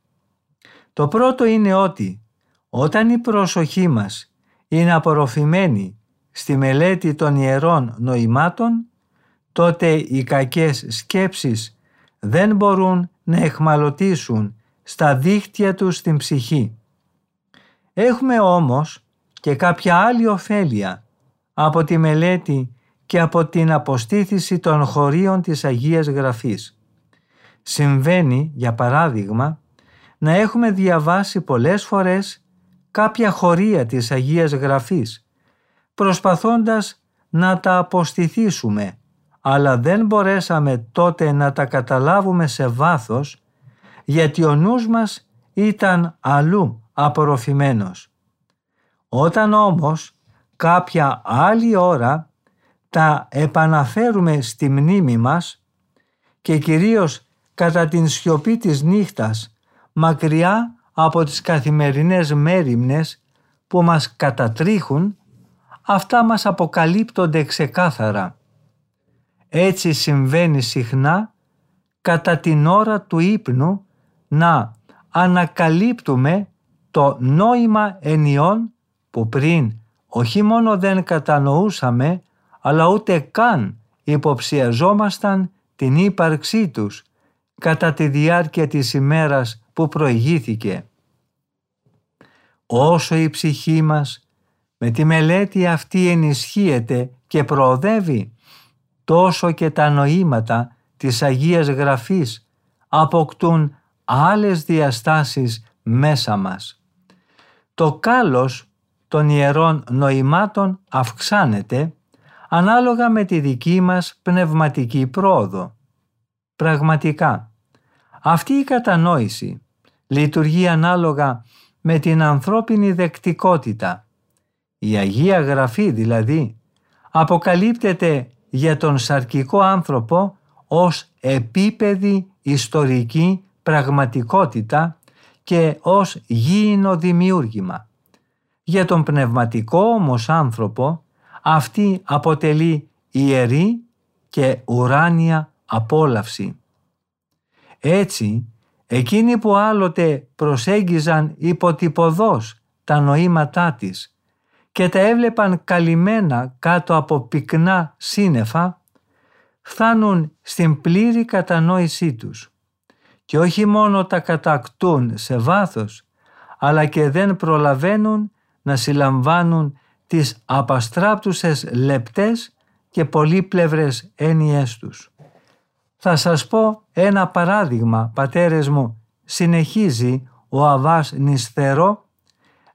[0.93, 2.23] Το πρώτο είναι ότι
[2.69, 4.35] όταν η προσοχή μας
[4.69, 5.99] είναι απορροφημένη
[6.31, 8.87] στη μελέτη των ιερών νοημάτων,
[9.53, 11.79] τότε οι κακές σκέψεις
[12.19, 16.79] δεν μπορούν να εχμαλωτήσουν στα δίχτυα τους στην ψυχή.
[17.93, 21.05] Έχουμε όμως και κάποια άλλη ωφέλεια
[21.55, 22.75] από τη μελέτη
[23.07, 26.79] και από την αποστήθηση των χωρίων της Αγίας Γραφής.
[27.63, 29.61] Συμβαίνει, για παράδειγμα,
[30.19, 32.45] να έχουμε διαβάσει πολλές φορές
[32.91, 35.27] κάποια χωρία της Αγίας Γραφής,
[35.95, 38.99] προσπαθώντας να τα αποστηθήσουμε,
[39.47, 43.43] αλλά δεν μπορέσαμε τότε να τα καταλάβουμε σε βάθος,
[44.05, 48.11] γιατί ο νους μας ήταν αλλού απορροφημένος.
[49.09, 50.13] Όταν όμως
[50.57, 52.31] κάποια άλλη ώρα
[52.91, 55.63] τα επαναφέρουμε στη μνήμη μας
[56.43, 59.57] και κυρίως κατά την σιωπή της νύχτας
[59.93, 63.23] μακριά από τις καθημερινές μέριμνες
[63.67, 65.17] που μας κατατρίχουν
[65.83, 68.37] αυτά μας αποκαλύπτονται ξεκάθαρα.
[69.57, 71.35] Έτσι συμβαίνει συχνά
[72.01, 73.87] κατά την ώρα του ύπνου
[74.29, 74.73] να
[75.09, 76.49] ανακαλύπτουμε
[76.91, 78.73] το νόημα ενιών
[79.11, 79.73] που πριν
[80.07, 82.23] όχι μόνο δεν κατανοούσαμε
[82.61, 87.03] αλλά ούτε καν υποψιαζόμασταν την ύπαρξή τους
[87.61, 90.85] κατά τη διάρκεια της ημέρας που προηγήθηκε.
[92.67, 94.29] Όσο η ψυχή μας
[94.79, 98.34] με τη μελέτη αυτή ενισχύεται και προοδεύει,
[99.05, 102.49] τόσο και τα νοήματα της Αγίας Γραφής
[102.89, 106.83] αποκτούν άλλες διαστάσεις μέσα μας.
[107.75, 108.69] Το κάλος
[109.09, 111.95] των ιερών νοημάτων αυξάνεται
[112.49, 115.77] ανάλογα με τη δική μας πνευματική πρόοδο.
[116.57, 117.51] Πραγματικά,
[118.23, 119.63] αυτή η κατανόηση
[120.07, 121.45] λειτουργεί ανάλογα
[121.81, 124.07] με την ανθρώπινη δεκτικότητα.
[124.79, 126.61] Η Αγία Γραφή δηλαδή
[127.11, 130.37] αποκαλύπτεται για τον σαρκικό άνθρωπο
[130.67, 134.99] ως επίπεδη ιστορική πραγματικότητα
[135.45, 137.89] και ως γήινο δημιούργημα.
[138.65, 141.03] Για τον πνευματικό όμως άνθρωπο
[141.43, 143.81] αυτή αποτελεί ιερή
[144.29, 146.61] και ουράνια απόλαυση.
[147.79, 148.53] Έτσι,
[148.87, 154.14] εκείνοι που άλλοτε προσέγγιζαν υποτυπωδώς τα νοήματά της
[154.75, 158.81] και τα έβλεπαν καλυμμένα κάτω από πυκνά σύννεφα,
[159.63, 162.53] φτάνουν στην πλήρη κατανόησή τους
[163.25, 166.03] και όχι μόνο τα κατακτούν σε βάθος,
[166.59, 168.31] αλλά και δεν προλαβαίνουν
[168.63, 172.55] να συλλαμβάνουν τις απαστράπτουσες λεπτές
[172.91, 175.13] και πολύπλευρες έννοιές τους.
[175.97, 182.04] Θα σας πω ένα παράδειγμα, πατέρες μου, συνεχίζει ο Αβάς Νησθερό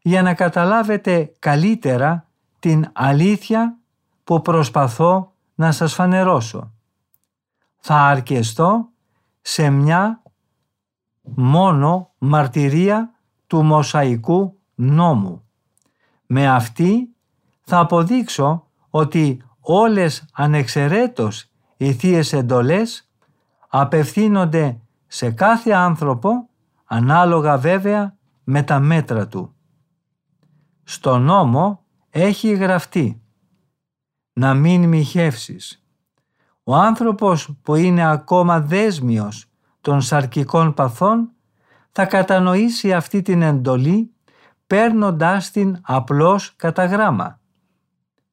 [0.02, 2.28] για να καταλάβετε καλύτερα
[2.60, 3.78] την αλήθεια
[4.24, 6.72] που προσπαθώ να σας φανερώσω.
[7.78, 8.90] Θα αρκεστώ
[9.42, 10.22] σε μια
[11.22, 13.14] μόνο μαρτυρία
[13.48, 15.44] του Μοσαϊκού νόμου.
[16.26, 17.16] Με αυτή
[17.62, 23.10] θα αποδείξω ότι όλες ανεξαιρέτως οι θείες εντολές
[23.68, 26.50] απευθύνονται σε κάθε άνθρωπο
[26.86, 29.54] ανάλογα βέβαια με τα μέτρα του.
[30.92, 33.22] Στο νόμο έχει γραφτεί
[34.34, 35.84] να μην μοιχεύσεις.
[36.64, 39.46] Ο άνθρωπος που είναι ακόμα δέσμιος
[39.82, 41.32] των σαρκικών παθών
[41.92, 44.14] θα κατανοήσει αυτή την εντολή
[44.68, 47.40] παίρνοντάς την απλώς κατά γράμμα.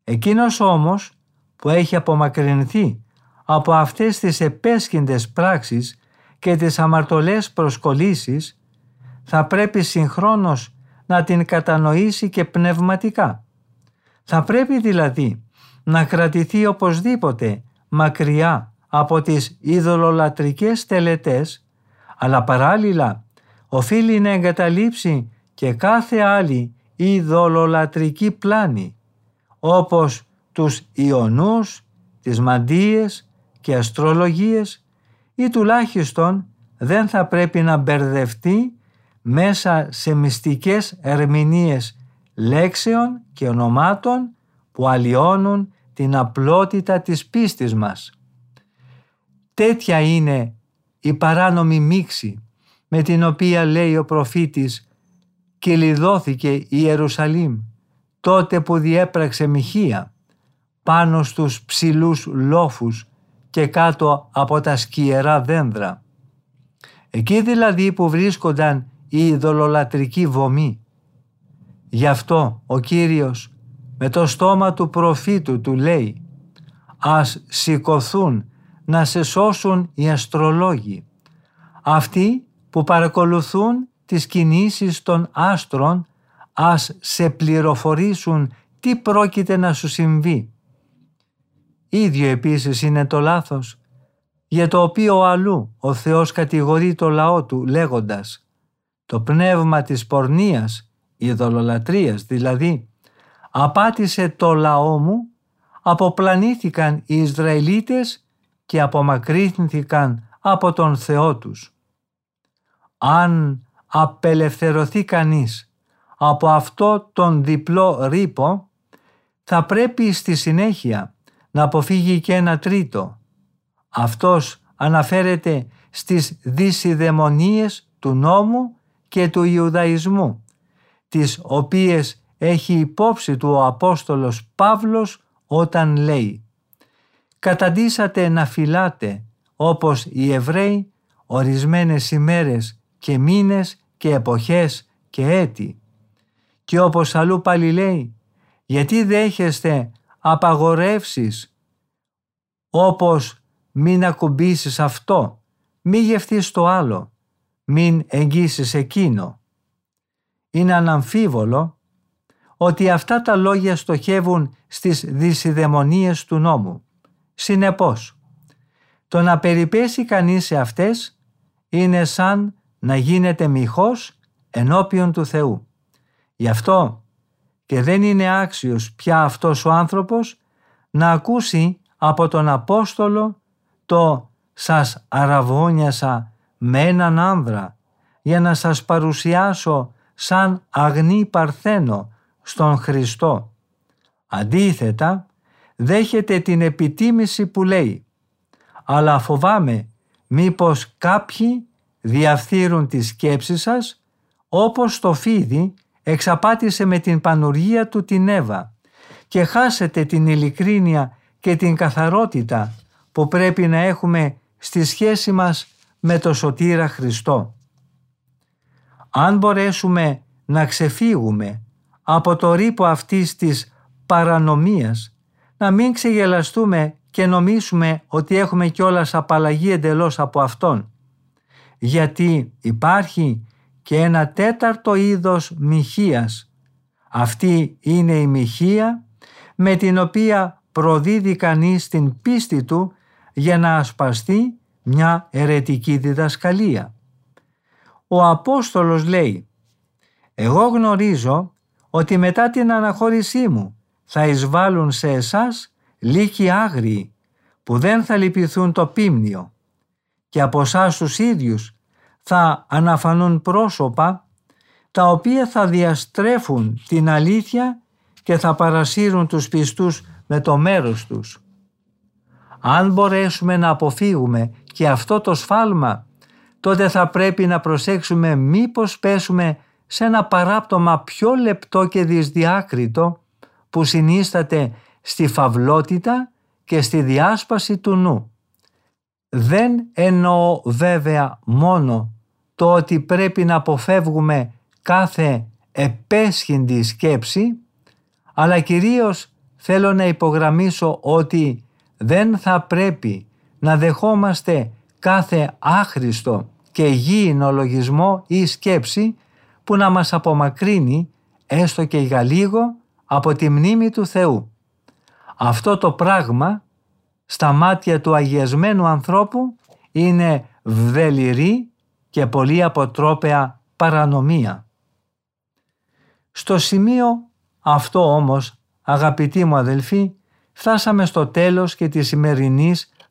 [0.04, 1.12] Εκείνος όμως
[1.56, 3.02] που έχει απομακρυνθεί
[3.44, 5.98] από αυτές τις επέσχυντες πράξεις
[6.38, 8.58] και τις αμαρτωλές προσκολήσεις
[9.24, 10.75] θα πρέπει συγχρόνως
[11.06, 13.44] να την κατανοήσει και πνευματικά.
[14.24, 15.42] Θα πρέπει δηλαδή
[15.82, 21.66] να κρατηθεί οπωσδήποτε μακριά από τις ειδωλολατρικές τελετές,
[22.18, 23.24] αλλά παράλληλα
[23.68, 28.96] οφείλει να εγκαταλείψει και κάθε άλλη ειδωλολατρική πλάνη,
[29.58, 31.80] όπως τους ιονούς,
[32.22, 33.28] τις μαντίες
[33.60, 34.84] και αστρολογίες
[35.34, 36.46] ή τουλάχιστον
[36.78, 38.72] δεν θα πρέπει να μπερδευτεί
[39.28, 41.96] μέσα σε μυστικές ερμηνείες
[42.34, 44.30] λέξεων και ονομάτων
[44.72, 48.10] που αλλοιώνουν την απλότητα της πίστης μας.
[49.54, 50.54] Τέτοια είναι
[51.00, 52.44] η παράνομη μίξη
[52.88, 54.88] με την οποία λέει ο προφήτης
[55.58, 57.58] «Κυλιδώθηκε η Ιερουσαλήμ
[58.20, 60.12] τότε που διέπραξε μοιχεία
[60.82, 63.06] πάνω στους ψηλούς λόφους
[63.50, 66.02] και κάτω από τα σκιερά δένδρα.
[67.10, 70.80] Εκεί δηλαδή που βρίσκονταν η ειδωλολατρική βωμή.
[71.88, 73.50] Γι' αυτό ο Κύριος
[73.98, 76.22] με το στόμα του προφήτου του λέει
[76.98, 78.44] «Ας σηκωθούν
[78.84, 81.04] να σε σώσουν οι αστρολόγοι,
[81.82, 86.06] αυτοί που παρακολουθούν τις κινήσεις των άστρων
[86.52, 90.52] ας σε πληροφορήσουν τι πρόκειται να σου συμβεί.
[91.88, 93.78] Ίδιο επίσης είναι το λάθος
[94.48, 98.45] για το οποίο αλλού ο Θεός κατηγορεί το λαό του λέγοντας
[99.06, 102.88] «Το πνεύμα της πορνείας, η ειδωλολατρίας δηλαδή,
[103.50, 105.28] απάτησε το λαό μου,
[105.82, 108.26] αποπλανήθηκαν οι Ισραηλίτες
[108.66, 111.74] και απομακρύνθηκαν από τον Θεό τους.
[112.98, 115.72] Αν απελευθερωθεί κανείς
[116.16, 118.68] από αυτό τον διπλό ρήπο,
[119.44, 121.14] θα πρέπει στη συνέχεια
[121.50, 123.18] να αποφύγει και ένα τρίτο.
[123.88, 128.76] Αυτός αναφέρεται στις δυσιδαιμονίες του νόμου
[129.16, 130.44] και του Ιουδαϊσμού,
[131.08, 136.44] τις οποίες έχει υπόψη του ο Απόστολος Παύλος όταν λέει
[137.38, 139.24] «Καταντήσατε να φυλάτε
[139.56, 140.92] όπως οι Εβραίοι
[141.26, 145.80] ορισμένες ημέρες και μήνες και εποχές και έτη».
[146.64, 148.14] Και όπως αλλού πάλι λέει
[148.66, 151.56] «Γιατί δέχεστε απαγορεύσεις
[152.70, 153.38] όπως
[153.72, 155.42] μην ακουμπήσεις αυτό,
[155.80, 157.10] μη γευτείς το άλλο,
[157.68, 159.40] μην εγγύσεις εκείνο».
[160.50, 161.78] Είναι αναμφίβολο
[162.56, 166.84] ότι αυτά τα λόγια στοχεύουν στις δυσιδαιμονίες του νόμου.
[167.34, 168.18] Συνεπώς,
[169.08, 171.20] το να περιπέσει κανείς σε αυτές
[171.68, 174.18] είναι σαν να γίνεται μοιχός
[174.50, 175.66] ενώπιον του Θεού.
[176.36, 177.04] Γι' αυτό
[177.66, 180.40] και δεν είναι άξιος πια αυτός ο άνθρωπος
[180.90, 183.40] να ακούσει από τον Απόστολο
[183.86, 186.32] το «σας αραβώνιασα
[186.68, 187.76] με έναν άνδρα
[188.22, 192.12] για να σας παρουσιάσω σαν αγνή παρθένο
[192.42, 193.52] στον Χριστό.
[194.26, 195.26] Αντίθετα,
[195.76, 198.04] δέχεται την επιτίμηση που λέει
[198.84, 199.88] «Αλλά φοβάμαι
[200.26, 201.66] μήπως κάποιοι
[202.00, 204.02] διαφθείρουν τις σκέψεις σας
[204.48, 208.72] όπως το φίδι εξαπάτησε με την πανουργία του την Εύα
[209.28, 212.74] και χάσετε την ειλικρίνεια και την καθαρότητα
[213.12, 215.66] που πρέπει να έχουμε στη σχέση μας
[216.08, 217.54] με το Σωτήρα Χριστό.
[219.10, 221.62] Αν μπορέσουμε να ξεφύγουμε
[222.02, 223.72] από το ρήπο αυτής της
[224.06, 225.16] παρανομίας,
[225.56, 230.90] να μην ξεγελαστούμε και νομίσουμε ότι έχουμε κιόλας απαλλαγή εντελώς από Αυτόν.
[231.78, 233.46] Γιατί υπάρχει
[233.82, 236.52] και ένα τέταρτο είδος μοιχείας.
[237.10, 239.04] Αυτή είναι η μοιχεία
[239.54, 242.92] με την οποία προδίδει κανείς την πίστη του
[243.32, 244.58] για να ασπαστεί
[244.88, 246.94] μια ερετική διδασκαλία.
[248.06, 249.48] Ο Απόστολος λέει
[250.34, 251.54] «Εγώ γνωρίζω
[251.90, 257.14] ότι μετά την αναχώρησή μου θα εισβάλλουν σε εσάς λύκοι άγριοι
[257.62, 259.52] που δεν θα λυπηθούν το πίμνιο
[260.28, 261.76] και από εσάς τους ίδιους
[262.22, 264.26] θα αναφανούν πρόσωπα
[264.90, 267.80] τα οποία θα διαστρέφουν την αλήθεια
[268.22, 271.40] και θα παρασύρουν τους πιστούς με το μέρος τους.
[272.60, 276.06] Αν μπορέσουμε να αποφύγουμε και αυτό το σφάλμα,
[276.60, 283.20] τότε θα πρέπει να προσέξουμε μήπως πέσουμε σε ένα παράπτωμα πιο λεπτό και δυσδιάκριτο
[283.70, 286.30] που συνίσταται στη φαυλότητα
[286.64, 288.30] και στη διάσπαση του νου.
[289.28, 292.10] Δεν εννοώ βέβαια μόνο
[292.54, 294.52] το ότι πρέπει να αποφεύγουμε
[294.82, 297.52] κάθε επέσχυντη σκέψη,
[298.34, 301.64] αλλά κυρίως θέλω να υπογραμμίσω ότι
[301.96, 303.26] δεν θα πρέπει
[303.58, 309.16] να δεχόμαστε κάθε άχρηστο και γήινο λογισμό ή σκέψη
[309.64, 311.10] που να μας απομακρύνει
[311.46, 314.50] έστω και για λίγο από τη μνήμη του Θεού.
[315.36, 316.62] Αυτό το πράγμα
[317.26, 319.56] στα μάτια του αγιασμένου ανθρώπου
[319.92, 321.70] είναι βδελιρή
[322.10, 324.66] και πολύ αποτρόπαια παρανομία.
[326.32, 327.06] Στο σημείο
[327.60, 330.12] αυτό όμως, αγαπητοί μου αδελφοί,
[330.52, 332.92] φτάσαμε στο τέλος και της σημερινής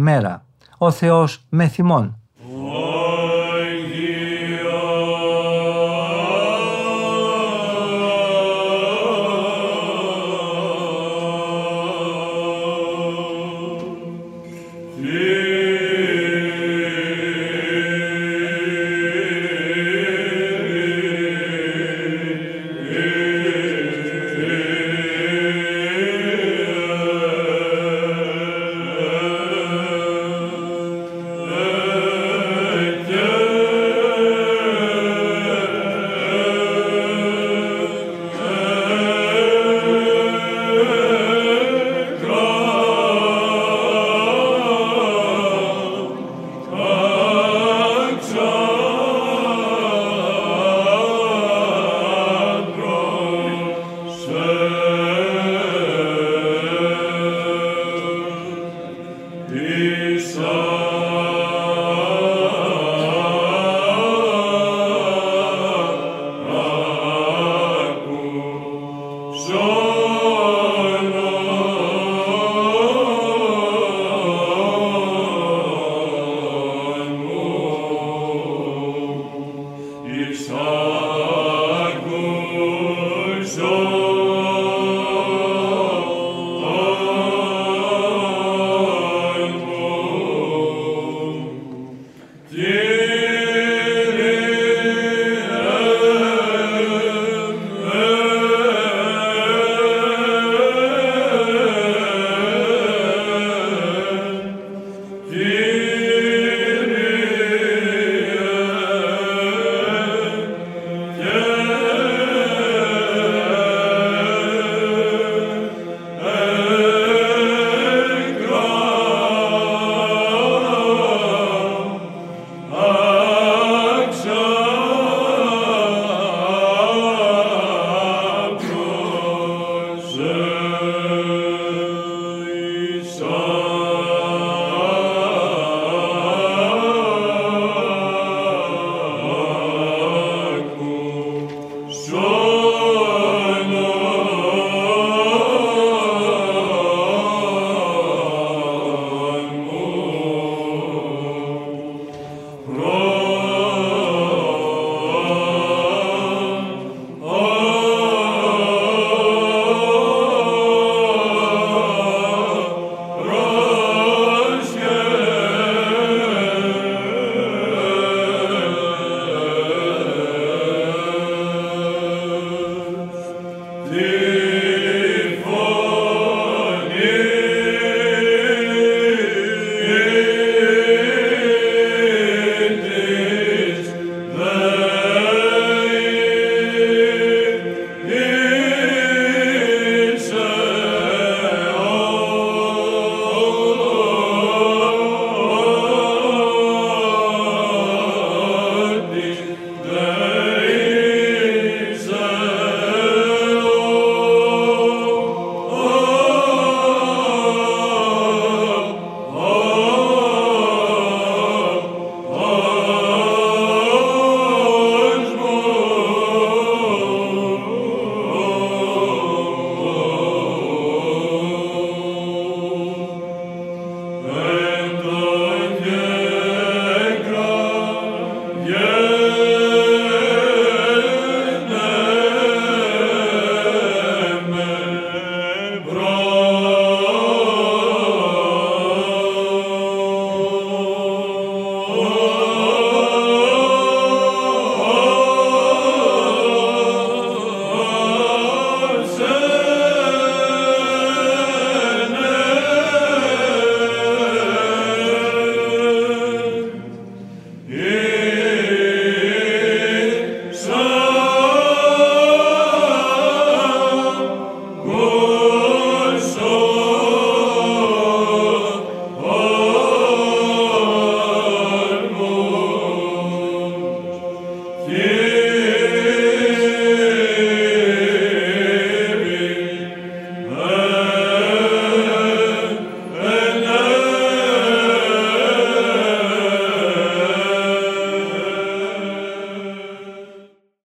[0.00, 0.44] μέρα.
[0.78, 2.17] Ο Θεός με θυμών.